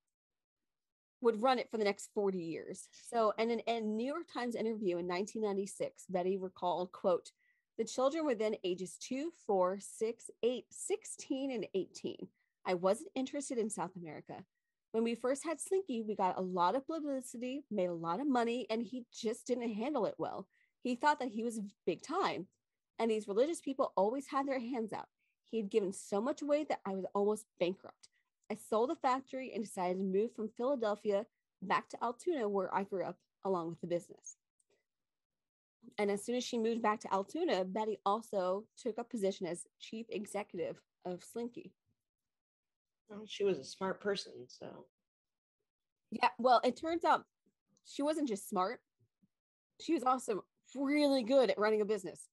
[1.20, 2.88] would run it for the next 40 years.
[3.08, 7.30] So, in a New York Times interview in 1996, Betty recalled, quote,
[7.78, 12.16] the children were then ages two, four, six, eight, 16, and 18.
[12.66, 14.44] I wasn't interested in South America.
[14.90, 18.26] When we first had Slinky, we got a lot of publicity, made a lot of
[18.26, 20.48] money, and he just didn't handle it well.
[20.82, 22.48] He thought that he was big time.
[22.98, 25.06] And these religious people always had their hands out.
[25.50, 28.08] He had given so much away that I was almost bankrupt.
[28.50, 31.26] I sold the factory and decided to move from Philadelphia
[31.62, 34.36] back to Altoona, where I grew up, along with the business.
[35.98, 39.66] And as soon as she moved back to Altoona, Betty also took a position as
[39.80, 41.72] chief executive of Slinky.
[43.08, 44.86] Well, she was a smart person, so
[46.10, 47.24] Yeah, well, it turns out
[47.86, 48.80] she wasn't just smart,
[49.80, 52.28] she was also really good at running a business.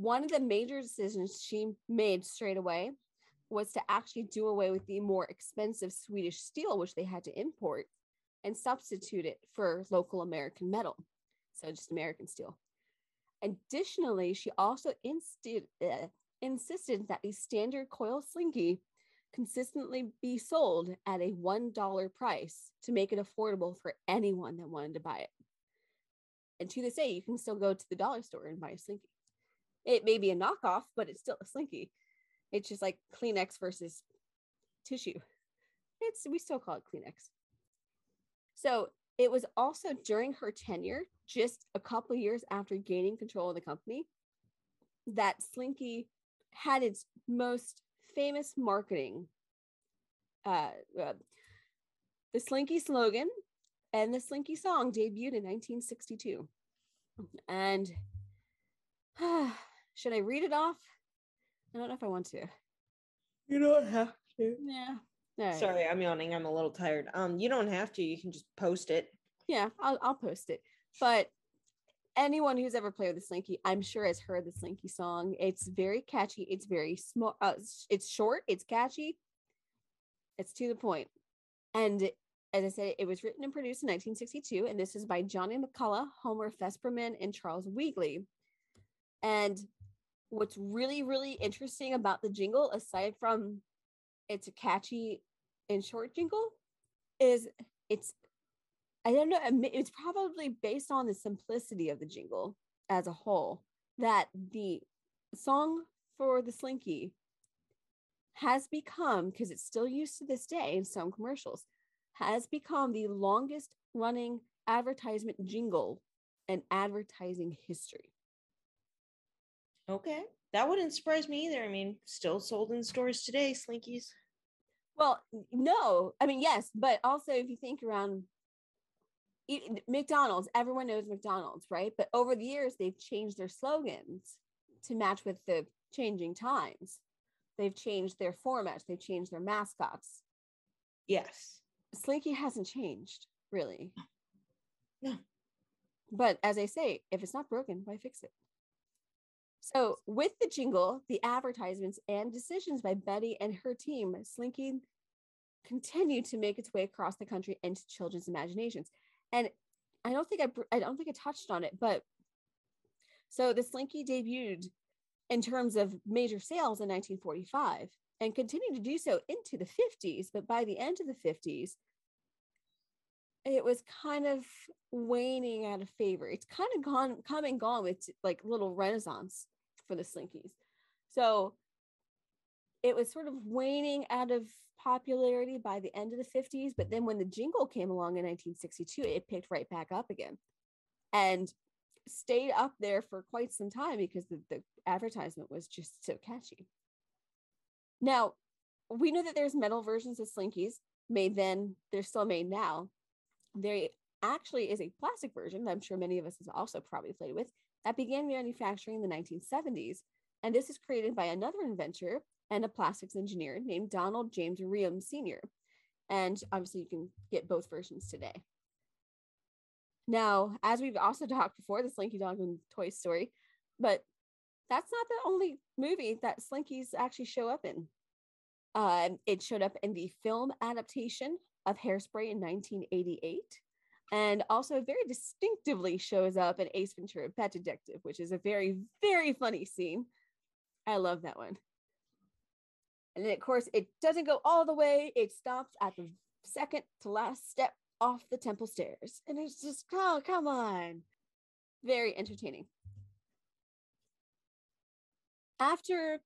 [0.00, 2.92] One of the major decisions she made straight away
[3.50, 7.38] was to actually do away with the more expensive Swedish steel, which they had to
[7.38, 7.84] import,
[8.42, 10.96] and substitute it for local American metal.
[11.52, 12.56] So just American steel.
[13.42, 16.06] Additionally, she also insti- uh,
[16.40, 18.80] insisted that the standard coil slinky
[19.34, 24.94] consistently be sold at a $1 price to make it affordable for anyone that wanted
[24.94, 25.30] to buy it.
[26.58, 28.78] And to this day, you can still go to the dollar store and buy a
[28.78, 29.09] slinky.
[29.84, 31.90] It may be a knockoff, but it's still a slinky.
[32.52, 34.02] It's just like Kleenex versus
[34.84, 35.18] tissue.
[36.00, 37.30] It's we still call it Kleenex.
[38.54, 43.54] So it was also during her tenure, just a couple years after gaining control of
[43.54, 44.04] the company,
[45.06, 46.08] that Slinky
[46.54, 47.82] had its most
[48.14, 49.26] famous marketing.
[50.44, 51.12] Uh, uh,
[52.32, 53.28] the Slinky slogan
[53.92, 56.48] and the Slinky song debuted in 1962.
[57.48, 57.90] And
[60.00, 60.76] should I read it off?
[61.74, 62.46] I don't know if I want to.
[63.48, 64.56] you don't have to.
[64.62, 64.96] Yeah.
[65.38, 65.56] All right.
[65.56, 66.34] Sorry, I'm yawning.
[66.34, 67.06] I'm a little tired.
[67.14, 68.02] Um, you don't have to.
[68.02, 69.08] You can just post it.
[69.46, 70.60] Yeah, I'll I'll post it.
[71.00, 71.30] But
[72.16, 75.34] anyone who's ever played with the Slinky, I'm sure has heard the Slinky song.
[75.38, 76.42] It's very catchy.
[76.50, 77.36] It's very small.
[77.40, 78.42] Uh, it's- it's short.
[78.48, 79.16] It's catchy.
[80.38, 81.08] It's to the point.
[81.74, 82.10] And
[82.52, 85.56] as I said, it was written and produced in 1962, and this is by Johnny
[85.56, 88.24] McCullough, Homer Fesperman, and Charles Weegley.
[89.22, 89.58] And
[90.30, 93.60] what's really, really interesting about the jingle, aside from
[94.28, 95.22] it's a catchy
[95.68, 96.50] and short jingle,
[97.18, 97.48] is
[97.88, 98.14] it's
[99.04, 99.38] I don't know
[99.72, 102.56] it's probably based on the simplicity of the jingle
[102.88, 103.62] as a whole
[103.98, 104.80] that the
[105.34, 105.84] song
[106.16, 107.12] for the Slinky
[108.34, 111.66] has become, because it's still used to this day in some commercials,
[112.14, 116.00] has become the longest running advertisement jingle
[116.48, 118.12] in advertising history.
[119.90, 120.22] Okay.
[120.52, 121.62] That wouldn't surprise me either.
[121.62, 124.06] I mean, still sold in stores today, Slinkies.
[124.96, 125.22] Well,
[125.52, 128.24] no, I mean, yes, but also if you think around
[129.48, 131.92] e- McDonald's, everyone knows McDonald's, right?
[131.96, 134.36] But over the years, they've changed their slogans
[134.84, 136.98] to match with the changing times.
[137.58, 140.22] They've changed their formats, they've changed their mascots.
[141.06, 141.60] Yes.
[141.94, 143.92] Slinky hasn't changed really.
[145.02, 145.14] No.
[146.12, 148.30] But as I say, if it's not broken, why fix it?
[149.72, 154.80] So, with the jingle, the advertisements, and decisions by Betty and her team, Slinky
[155.64, 158.90] continued to make its way across the country into children's imaginations.
[159.32, 159.48] And
[160.04, 162.02] I don't think I, I don't think I touched on it, but
[163.28, 164.68] so the Slinky debuted
[165.28, 170.30] in terms of major sales in 1945 and continued to do so into the 50s.
[170.34, 171.76] But by the end of the 50s,
[173.44, 174.44] it was kind of
[174.90, 176.26] waning out of favor.
[176.26, 179.46] It's kind of gone, come and gone with like little renaissance
[179.90, 180.52] for the Slinkies.
[181.12, 181.54] So
[182.84, 184.44] it was sort of waning out of
[184.82, 186.70] popularity by the end of the 50s.
[186.76, 190.38] But then when the jingle came along in 1962, it picked right back up again
[191.12, 191.52] and
[192.06, 196.68] stayed up there for quite some time because the, the advertisement was just so catchy.
[198.00, 198.34] Now,
[198.88, 200.74] we know that there's metal versions of Slinkies
[201.08, 202.88] made then, they're still made now.
[203.56, 203.88] There
[204.22, 207.34] actually is a plastic version that I'm sure many of us have also probably played
[207.34, 207.48] with
[207.84, 209.98] that began manufacturing in the 1970s.
[210.42, 215.02] And this is created by another inventor and a plastics engineer named Donald James Reum
[215.02, 215.40] Sr.
[216.08, 218.42] And obviously, you can get both versions today.
[220.08, 223.32] Now, as we've also talked before, the Slinky Dog and Toy Story,
[223.78, 224.02] but
[224.68, 227.88] that's not the only movie that Slinkies actually show up in.
[228.74, 231.36] Uh, it showed up in the film adaptation
[231.66, 233.40] of Hairspray in 1988,
[234.12, 238.76] and also very distinctively shows up in Ace Ventura: Pet Detective, which is a very,
[239.02, 240.06] very funny scene.
[240.86, 241.56] I love that one.
[243.16, 245.12] And then, of course, it doesn't go all the way.
[245.16, 246.08] It stops at the
[246.44, 249.20] second to last step off the temple stairs.
[249.28, 251.02] And it's just, oh, come on.
[251.84, 252.66] Very entertaining.
[255.58, 256.18] After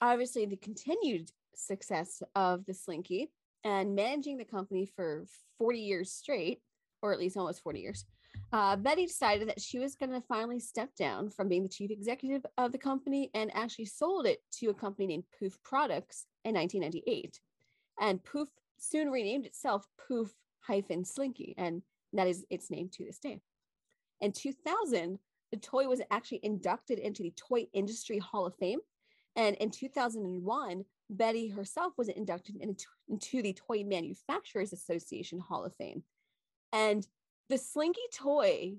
[0.00, 3.30] obviously the continued success of the Slinky
[3.62, 5.24] and managing the company for
[5.58, 6.60] 40 years straight,
[7.02, 8.04] or at least almost 40 years,
[8.52, 11.90] uh, Betty decided that she was going to finally step down from being the chief
[11.90, 16.54] executive of the company and actually sold it to a company named Poof Products in
[16.54, 17.40] 1998.
[18.00, 18.48] And Poof
[18.78, 21.82] soon renamed itself Poof hyphen Slinky, and
[22.12, 23.40] that is its name to this day.
[24.20, 25.18] In 2000,
[25.50, 28.80] the toy was actually inducted into the Toy Industry Hall of Fame.
[29.36, 35.74] And in 2001, Betty herself was inducted into, into the Toy Manufacturers Association Hall of
[35.74, 36.02] Fame.
[36.72, 37.06] And
[37.48, 38.74] the Slinky toy,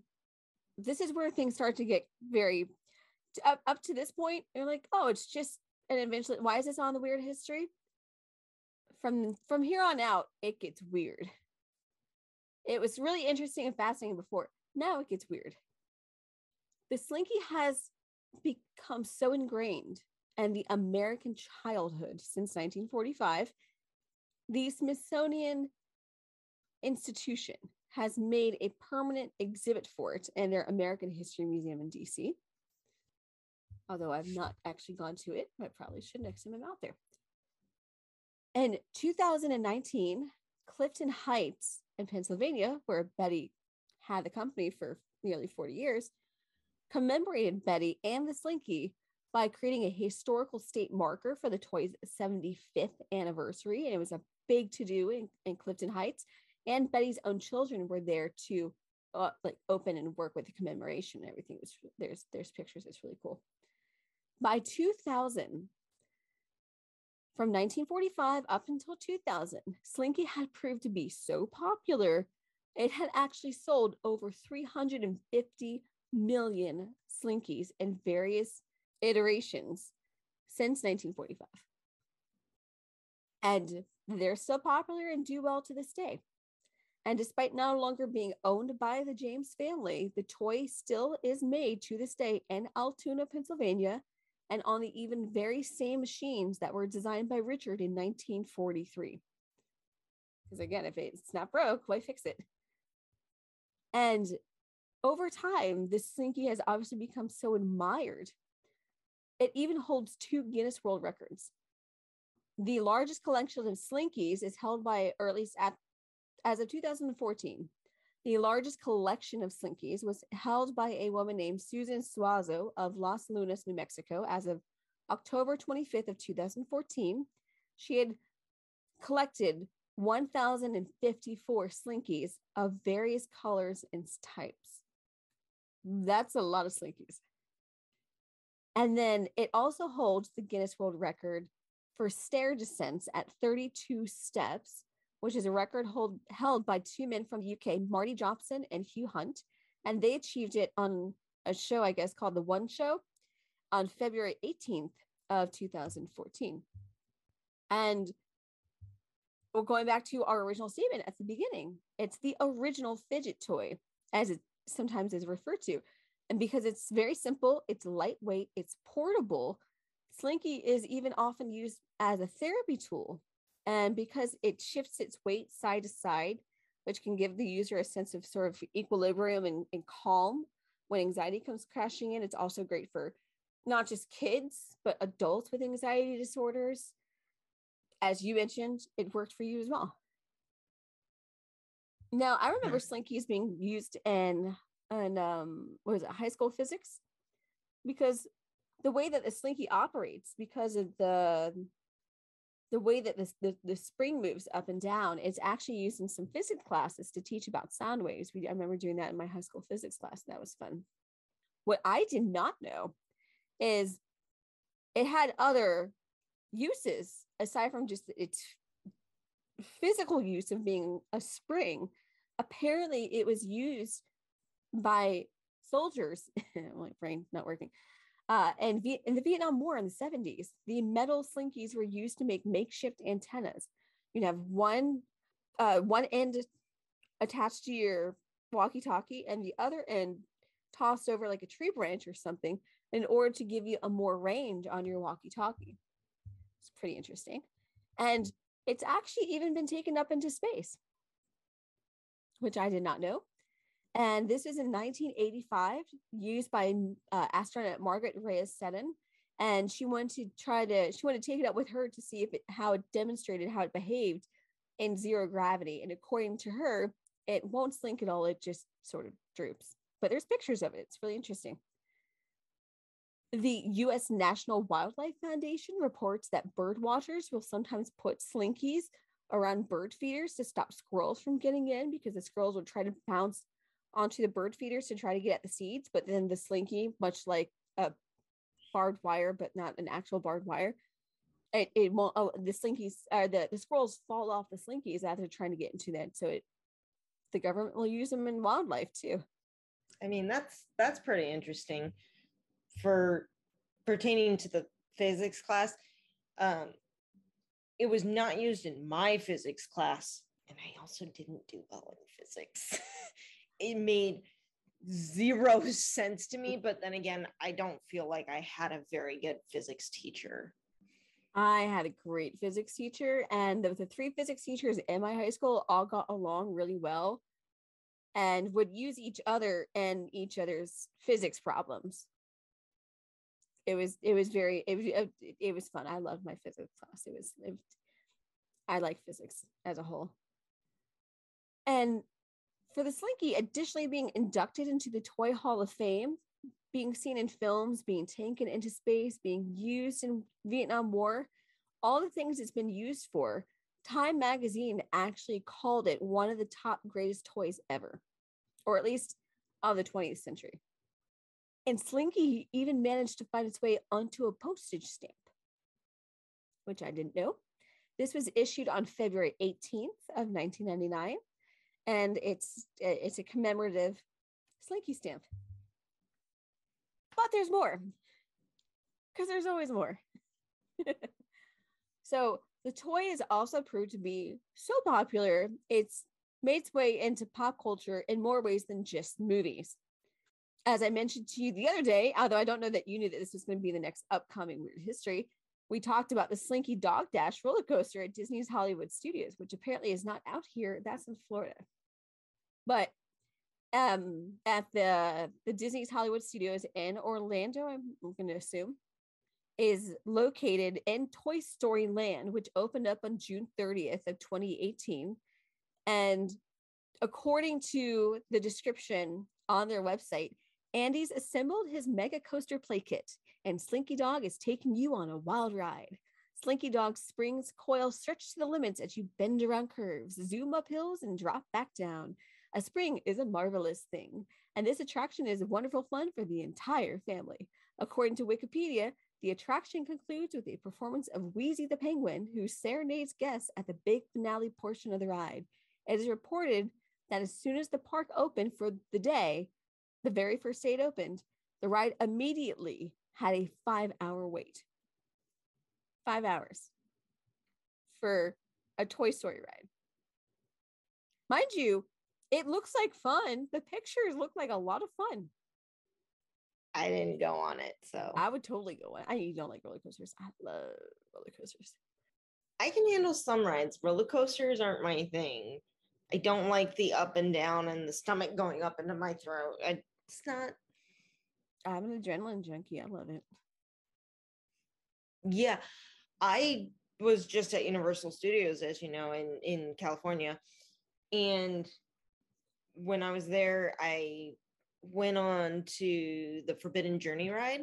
[0.77, 2.67] this is where things start to get very
[3.45, 4.45] up, up to this point.
[4.55, 6.37] You're like, oh, it's just an invention.
[6.41, 7.67] Why is this on the weird history?
[9.01, 11.29] From from here on out, it gets weird.
[12.65, 14.49] It was really interesting and fascinating before.
[14.75, 15.55] Now it gets weird.
[16.89, 17.89] The Slinky has
[18.43, 20.01] become so ingrained
[20.37, 23.51] and the American childhood since 1945.
[24.49, 25.69] The Smithsonian
[26.81, 27.55] Institution
[27.93, 32.31] has made a permanent exhibit for it in their American History Museum in DC.
[33.87, 36.95] Although I've not actually gone to it, I probably should next time I'm out there.
[38.55, 40.29] In 2019,
[40.65, 43.51] Clifton Heights in Pennsylvania, where Betty
[44.01, 46.09] had the company for nearly 40 years,
[46.91, 48.93] commemorated Betty and the Slinky
[49.33, 53.85] by creating a historical state marker for the toy's 75th anniversary.
[53.85, 56.25] And it was a big to do in, in, Clifton Heights.
[56.65, 58.73] And Betty's own children were there to
[59.13, 61.57] uh, like open and work with the commemoration and everything.
[61.59, 62.85] Was there's there's pictures.
[62.87, 63.41] It's really cool.
[64.41, 65.69] By 2000,
[67.35, 72.27] from 1945 up until 2000, Slinky had proved to be so popular,
[72.75, 78.61] it had actually sold over 350 million Slinkies in various
[79.01, 79.91] iterations
[80.47, 81.47] since 1945.
[83.41, 86.21] And they're still popular and do well to this day.
[87.05, 91.81] And despite no longer being owned by the James family, the toy still is made
[91.83, 94.01] to this day in Altoona, Pennsylvania,
[94.49, 99.19] and on the even very same machines that were designed by Richard in 1943.
[100.45, 102.37] Because again, if it's not broke, why fix it?
[103.93, 104.27] And
[105.03, 108.29] over time, this Slinky has obviously become so admired.
[109.39, 111.51] It even holds two Guinness World Records.
[112.57, 115.73] The largest collection of Slinkies is held by, or at least at,
[116.45, 117.69] as of 2014,
[118.25, 123.29] the largest collection of Slinkies was held by a woman named Susan Suazo of Los
[123.29, 124.61] Lunas, New Mexico, as of
[125.09, 127.25] October 25th of 2014.
[127.75, 128.15] She had
[129.01, 134.81] collected 1,054 Slinkies of various colors and types.
[135.83, 137.19] That's a lot of Slinkies.
[138.75, 141.47] And then it also holds the Guinness World Record
[141.97, 144.85] for stair descents at 32 steps
[145.23, 148.85] which is a record hold, held by two men from the UK, Marty Jobson and
[148.85, 149.43] Hugh Hunt.
[149.85, 151.13] And they achieved it on
[151.45, 152.99] a show, I guess, called The One Show
[153.71, 154.91] on February 18th
[155.29, 156.61] of 2014.
[157.71, 158.11] And
[159.53, 163.77] we're going back to our original statement at the beginning, it's the original fidget toy,
[164.11, 165.79] as it sometimes is referred to.
[166.29, 169.57] And because it's very simple, it's lightweight, it's portable,
[170.19, 173.21] Slinky is even often used as a therapy tool
[173.65, 176.39] and because it shifts its weight side to side,
[176.85, 180.45] which can give the user a sense of sort of equilibrium and, and calm
[180.89, 183.13] when anxiety comes crashing in, it's also great for
[183.65, 186.91] not just kids, but adults with anxiety disorders.
[188.01, 189.95] As you mentioned, it worked for you as well.
[192.11, 194.55] Now, I remember Slinkies being used in,
[194.91, 196.99] in um, what was it, high school physics?
[197.85, 198.27] Because
[198.83, 201.53] the way that the Slinky operates, because of the
[202.73, 206.09] the way that this, the, the spring moves up and down is actually used in
[206.09, 208.31] some physics classes to teach about sound waves.
[208.33, 210.23] We, I remember doing that in my high school physics class.
[210.25, 210.81] And That was fun.
[211.65, 212.95] What I did not know
[213.59, 213.99] is
[214.95, 215.91] it had other
[216.51, 218.43] uses aside from just its
[219.79, 221.89] physical use of being a spring.
[222.39, 224.01] Apparently, it was used
[224.73, 225.25] by
[225.69, 226.23] soldiers.
[226.55, 227.69] my brain not working
[228.29, 232.17] uh, and v- in the Vietnam War in the 70s, the metal slinkies were used
[232.19, 233.67] to make makeshift antennas.
[234.13, 235.01] You'd have one
[235.59, 236.37] uh, one end
[237.21, 238.15] attached to your
[238.51, 240.17] walkie-talkie and the other end
[240.75, 242.59] tossed over like a tree branch or something
[242.91, 245.77] in order to give you a more range on your walkie-talkie.
[246.59, 247.41] It's pretty interesting.
[247.99, 248.31] And
[248.65, 250.77] it's actually even been taken up into space,
[252.39, 253.23] which I did not know.
[253.95, 256.73] And this was in 1985, used by
[257.11, 258.95] uh, astronaut Margaret Rhea Seddon.
[259.39, 262.01] And she wanted to try to, she wanted to take it up with her to
[262.01, 264.27] see if it, how it demonstrated how it behaved
[264.79, 265.81] in zero gravity.
[265.83, 266.93] And according to her,
[267.27, 268.25] it won't slink at all.
[268.25, 269.75] It just sort of droops.
[270.01, 270.79] But there's pictures of it.
[270.79, 271.57] It's really interesting.
[273.31, 278.83] The US National Wildlife Foundation reports that bird watchers will sometimes put slinkies
[279.31, 282.93] around bird feeders to stop squirrels from getting in because the squirrels will try to
[283.07, 283.43] bounce
[283.93, 286.93] onto the bird feeders to try to get at the seeds, but then the slinky,
[286.99, 287.91] much like a
[288.73, 290.75] barbed wire, but not an actual barbed wire,
[291.53, 295.17] it, it won't oh the slinkies uh the, the squirrels fall off the slinkies as
[295.17, 296.17] they're trying to get into that.
[296.17, 296.43] So it
[297.31, 299.21] the government will use them in wildlife too.
[300.01, 301.93] I mean, that's that's pretty interesting
[302.81, 303.29] for
[303.85, 304.65] pertaining to the
[304.97, 305.75] physics class.
[306.37, 306.69] Um,
[307.79, 312.25] it was not used in my physics class, and I also didn't do well in
[312.25, 312.79] physics.
[313.59, 314.21] it made
[314.89, 319.19] zero sense to me, but then again, I don't feel like I had a very
[319.19, 320.53] good physics teacher.
[321.35, 325.31] I had a great physics teacher, and the, the three physics teachers in my high
[325.31, 327.21] school all got along really well
[328.15, 332.05] and would use each other and each other's physics problems.
[333.65, 335.07] It was it was very it was
[335.39, 335.87] it was fun.
[335.87, 337.03] I loved my physics class.
[337.07, 337.55] It was it,
[338.67, 340.11] I like physics as a whole.
[341.65, 342.03] And
[342.73, 346.17] for the Slinky, additionally being inducted into the Toy Hall of Fame,
[346.71, 351.27] being seen in films, being taken into space, being used in Vietnam War,
[351.81, 353.45] all the things it's been used for,
[353.85, 358.01] Time magazine actually called it one of the top greatest toys ever,
[358.65, 359.17] or at least
[359.61, 360.61] of the 20th century.
[361.67, 365.11] And Slinky even managed to find its way onto a postage stamp,
[366.65, 367.35] which I didn't know.
[367.99, 371.17] This was issued on February 18th of 1999,
[371.87, 374.01] and it's it's a commemorative
[374.61, 375.23] Slinky stamp.
[377.15, 377.79] But there's more,
[379.13, 379.99] because there's always more.
[382.03, 386.05] so the toy has also proved to be so popular, it's
[386.41, 389.75] made its way into pop culture in more ways than just movies.
[390.65, 393.09] As I mentioned to you the other day, although I don't know that you knew
[393.09, 395.27] that this was going to be the next upcoming Weird History,
[395.69, 399.91] we talked about the Slinky Dog Dash roller coaster at Disney's Hollywood Studios, which apparently
[399.91, 400.81] is not out here.
[400.83, 401.55] That's in Florida.
[402.65, 402.89] But
[403.73, 408.75] um, at the the Disney's Hollywood Studios in Orlando, I'm going to assume,
[409.57, 415.15] is located in Toy Story Land, which opened up on June 30th of 2018.
[415.87, 416.31] And
[417.01, 420.31] according to the description on their website,
[420.73, 423.11] Andy's assembled his mega coaster play kit,
[423.45, 425.97] and Slinky Dog is taking you on a wild ride.
[426.43, 430.67] Slinky Dog springs coil stretch to the limits as you bend around curves, zoom up
[430.67, 432.15] hills, and drop back down.
[432.55, 434.25] A spring is a marvelous thing,
[434.55, 437.47] and this attraction is wonderful fun for the entire family.
[437.79, 438.91] According to Wikipedia,
[439.21, 443.75] the attraction concludes with a performance of Wheezy the Penguin, who serenades guests at the
[443.85, 445.45] big finale portion of the ride.
[445.87, 446.69] It is reported
[447.09, 449.49] that as soon as the park opened for the day,
[450.03, 451.23] the very first day it opened,
[451.61, 454.63] the ride immediately had a five hour wait.
[456.05, 456.69] Five hours
[458.01, 458.35] for
[458.77, 459.69] a Toy Story ride.
[461.29, 461.85] Mind you,
[462.31, 463.47] it looks like fun.
[463.53, 465.29] The pictures look like a lot of fun.
[466.75, 469.03] I didn't go on it, so I would totally go on.
[469.07, 470.15] I don't like roller coasters.
[470.19, 470.73] I love
[471.13, 471.75] roller coasters.
[472.59, 473.79] I can handle some rides.
[473.83, 475.59] Roller coasters aren't my thing.
[476.13, 479.55] I don't like the up and down and the stomach going up into my throat.
[479.65, 480.51] I, it's not.
[481.65, 482.81] I'm an adrenaline junkie.
[482.81, 483.23] I love it.
[485.29, 485.57] Yeah,
[486.19, 486.67] I
[486.99, 490.39] was just at Universal Studios, as you know, in in California,
[491.11, 491.67] and
[492.75, 494.31] when I was there, I
[494.81, 497.61] went on to the Forbidden Journey ride,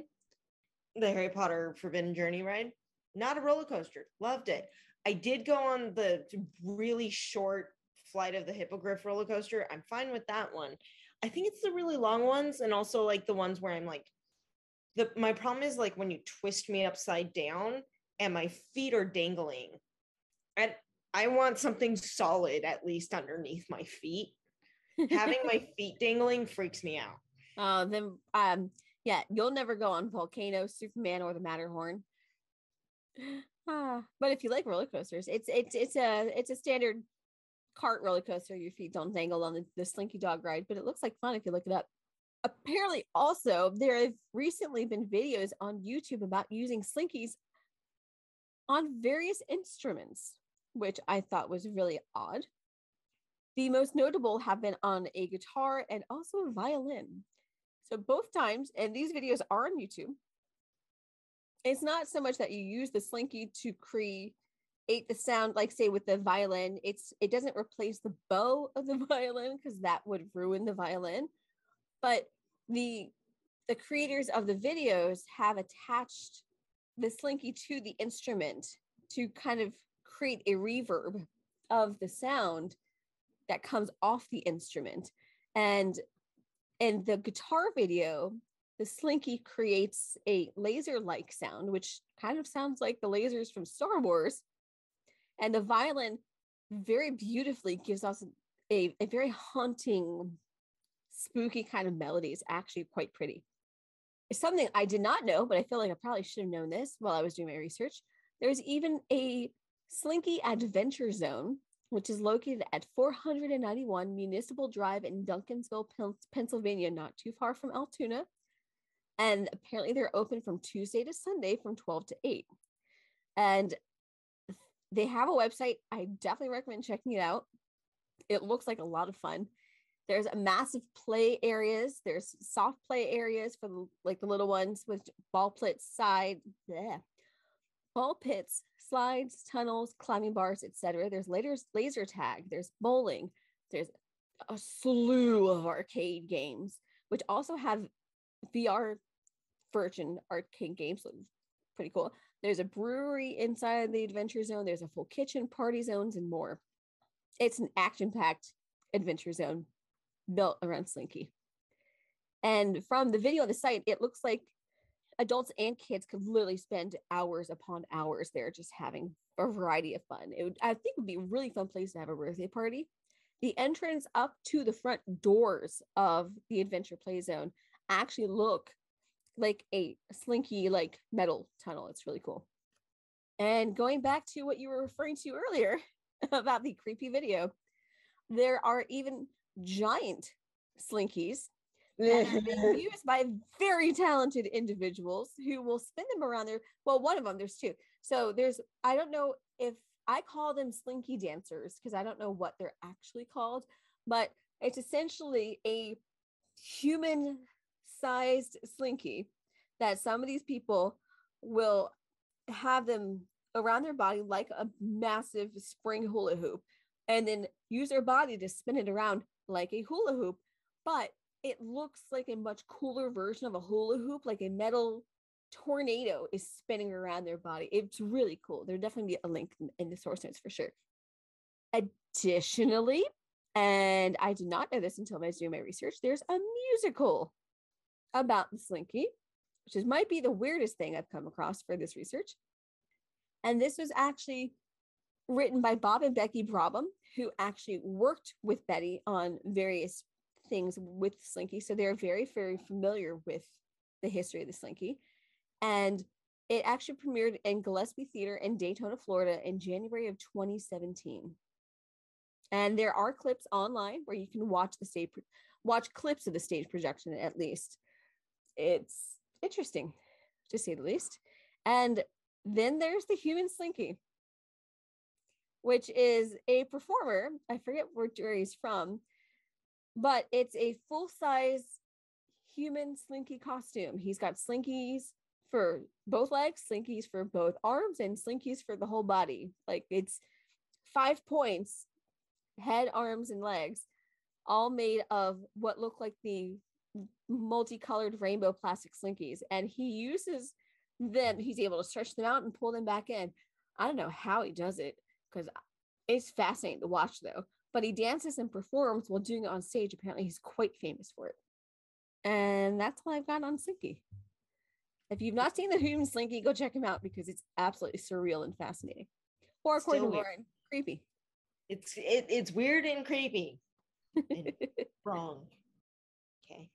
[0.96, 2.72] the Harry Potter Forbidden Journey ride.
[3.14, 4.06] Not a roller coaster.
[4.20, 4.66] Loved it.
[5.06, 6.24] I did go on the
[6.62, 7.68] really short
[8.12, 9.66] flight of the Hippogriff roller coaster.
[9.70, 10.76] I'm fine with that one.
[11.22, 14.06] I think it's the really long ones and also like the ones where I'm like
[14.96, 17.82] the my problem is like when you twist me upside down
[18.18, 19.70] and my feet are dangling.
[20.56, 20.72] And
[21.14, 24.34] I want something solid at least underneath my feet
[25.10, 27.18] having my feet dangling freaks me out.
[27.56, 28.70] Uh, then, um,
[29.04, 32.02] yeah, you'll never go on Volcano, Superman, or the Matterhorn.
[33.68, 36.96] Ah, but if you like roller coasters, it's it's it's a it's a standard
[37.80, 38.54] cart roller coaster.
[38.54, 41.34] Your feet don't dangle on the, the Slinky Dog ride, but it looks like fun
[41.34, 41.86] if you look it up.
[42.44, 47.32] Apparently, also there have recently been videos on YouTube about using Slinkies
[48.68, 50.34] on various instruments,
[50.74, 52.42] which I thought was really odd.
[53.56, 57.24] The most notable have been on a guitar and also a violin.
[57.82, 60.14] So both times, and these videos are on YouTube.
[61.64, 64.34] It's not so much that you use the slinky to create
[65.08, 66.78] the sound, like say with the violin.
[66.82, 71.28] It's it doesn't replace the bow of the violin because that would ruin the violin.
[72.02, 72.26] But
[72.68, 73.10] the
[73.68, 76.42] the creators of the videos have attached
[76.98, 78.66] the slinky to the instrument
[79.10, 79.72] to kind of
[80.04, 81.24] create a reverb
[81.70, 82.76] of the sound
[83.48, 85.10] that comes off the instrument.
[85.54, 85.98] And
[86.78, 88.32] in the guitar video,
[88.78, 93.64] the slinky creates a laser like sound, which kind of sounds like the lasers from
[93.64, 94.42] Star Wars.
[95.40, 96.18] And the violin
[96.70, 98.22] very beautifully gives us
[98.70, 100.32] a, a very haunting,
[101.10, 102.28] spooky kind of melody.
[102.28, 103.42] It's actually quite pretty.
[104.28, 106.70] It's something I did not know, but I feel like I probably should have known
[106.70, 108.02] this while I was doing my research.
[108.40, 109.50] There's even a
[109.88, 115.88] Slinky Adventure Zone, which is located at 491 Municipal Drive in Duncansville,
[116.32, 118.22] Pennsylvania, not too far from Altoona.
[119.18, 122.46] And apparently they're open from Tuesday to Sunday from 12 to 8.
[123.36, 123.74] And
[124.92, 125.76] they have a website.
[125.92, 127.46] I definitely recommend checking it out.
[128.28, 129.46] It looks like a lot of fun.
[130.08, 132.00] There's a massive play areas.
[132.04, 137.00] There's soft play areas for the, like the little ones with ball pits, side, bleh,
[137.94, 141.10] ball pits, slides, tunnels, climbing bars, etc.
[141.10, 142.44] There's laser laser tag.
[142.50, 143.30] There's bowling.
[143.70, 143.90] There's
[144.48, 147.86] a slew of arcade games, which also have
[148.54, 148.96] VR
[149.72, 151.02] version arcade games.
[151.02, 151.12] So
[151.76, 152.12] pretty cool.
[152.42, 154.64] There's a brewery inside the adventure zone.
[154.64, 156.58] There's a full kitchen, party zones, and more.
[157.38, 158.52] It's an action-packed
[158.94, 159.66] adventure zone
[160.32, 161.30] built around Slinky.
[162.42, 164.42] And from the video on the site, it looks like
[165.18, 170.02] adults and kids could literally spend hours upon hours there just having a variety of
[170.04, 170.32] fun.
[170.36, 172.88] It would, I think, would be a really fun place to have a birthday party.
[173.42, 177.52] The entrance up to the front doors of the Adventure Play Zone
[177.90, 178.70] actually look
[179.40, 181.88] like a slinky, like metal tunnel.
[181.88, 182.46] It's really cool.
[183.38, 185.78] And going back to what you were referring to earlier
[186.32, 187.52] about the creepy video,
[188.28, 189.26] there are even
[189.64, 190.30] giant
[190.78, 191.48] slinkies
[191.98, 193.24] that are being used by
[193.58, 196.60] very talented individuals who will spin them around there.
[196.84, 197.74] Well, one of them, there's two.
[198.02, 199.74] So there's, I don't know if
[200.06, 203.64] I call them slinky dancers because I don't know what they're actually called,
[204.06, 205.96] but it's essentially a
[206.62, 207.38] human
[208.00, 209.28] sized slinky
[209.78, 210.96] that some of these people
[211.42, 211.90] will
[212.48, 213.20] have them
[213.54, 216.62] around their body like a massive spring hula hoop
[217.08, 220.36] and then use their body to spin it around like a hula hoop.
[220.84, 221.10] But
[221.42, 225.04] it looks like a much cooler version of a hula hoop, like a metal
[225.52, 227.68] tornado is spinning around their body.
[227.72, 228.64] It's really cool.
[228.64, 230.70] There'll definitely be a link in, the source notes for sure.
[231.72, 233.04] Additionally,
[233.54, 236.38] and I did not know this until I was doing my research, there's a
[236.72, 237.32] musical
[238.14, 239.06] about the Slinky,
[239.64, 242.32] which is might be the weirdest thing I've come across for this research.
[243.44, 244.52] And this was actually
[245.28, 246.84] written by Bob and Becky Brabham,
[247.16, 250.02] who actually worked with Betty on various
[250.48, 251.60] things with Slinky.
[251.60, 253.42] So they're very, very familiar with
[254.02, 254.98] the history of the Slinky.
[255.62, 256.04] And
[256.48, 261.30] it actually premiered in Gillespie Theater in Daytona, Florida in January of 2017.
[262.52, 265.10] And there are clips online where you can watch the stage,
[265.62, 267.78] watch clips of the stage projection at least.
[268.56, 269.92] It's interesting
[270.50, 271.18] to say the least.
[271.64, 272.02] And
[272.44, 273.98] then there's the human Slinky,
[275.62, 277.30] which is a performer.
[277.50, 279.00] I forget where he's from,
[279.96, 281.64] but it's a full size
[282.54, 283.98] human slinky costume.
[283.98, 285.12] He's got slinkies
[285.50, 289.50] for both legs, slinkies for both arms, and slinkies for the whole body.
[289.66, 290.20] Like it's
[290.92, 291.86] five points
[292.58, 293.82] head, arms, and legs,
[294.46, 296.58] all made of what look like the
[297.28, 299.40] multicolored rainbow plastic slinkies.
[299.50, 300.54] And he uses
[300.98, 303.32] them, he's able to stretch them out and pull them back in.
[303.78, 304.96] I don't know how he does it
[305.32, 305.48] because
[306.08, 309.94] it's fascinating to watch though but he dances and performs while doing it on stage.
[309.94, 311.36] Apparently, he's quite famous for it.
[312.24, 314.00] And that's all I've got on Slinky.
[315.10, 318.44] If you've not seen the Human Slinky, go check him out because it's absolutely surreal
[318.44, 319.06] and fascinating.
[319.64, 321.02] Or according Still to Lauren, creepy.
[321.68, 323.58] It's it, it's weird and creepy.
[324.16, 324.52] And
[325.04, 325.46] wrong.
[326.44, 326.68] Okay.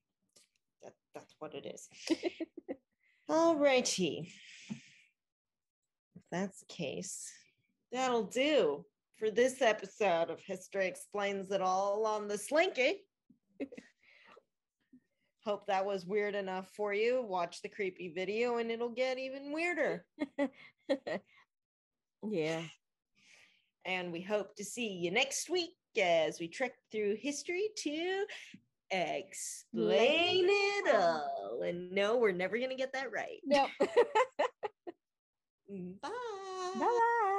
[1.15, 1.89] That, that's what it is.
[3.29, 4.31] All righty.
[4.69, 7.31] If that's the case,
[7.91, 8.85] that'll do
[9.17, 13.05] for this episode of History Explains It All on the Slinky.
[15.45, 17.21] Hope that was weird enough for you.
[17.21, 20.05] Watch the creepy video and it'll get even weirder.
[22.27, 22.61] yeah.
[23.85, 28.25] And we hope to see you next week as we trek through history to
[28.91, 31.61] explain it all.
[31.63, 33.39] And no, we're never going to get that right.
[33.45, 33.67] No.
[36.01, 36.09] Bye.
[36.79, 37.31] Bye.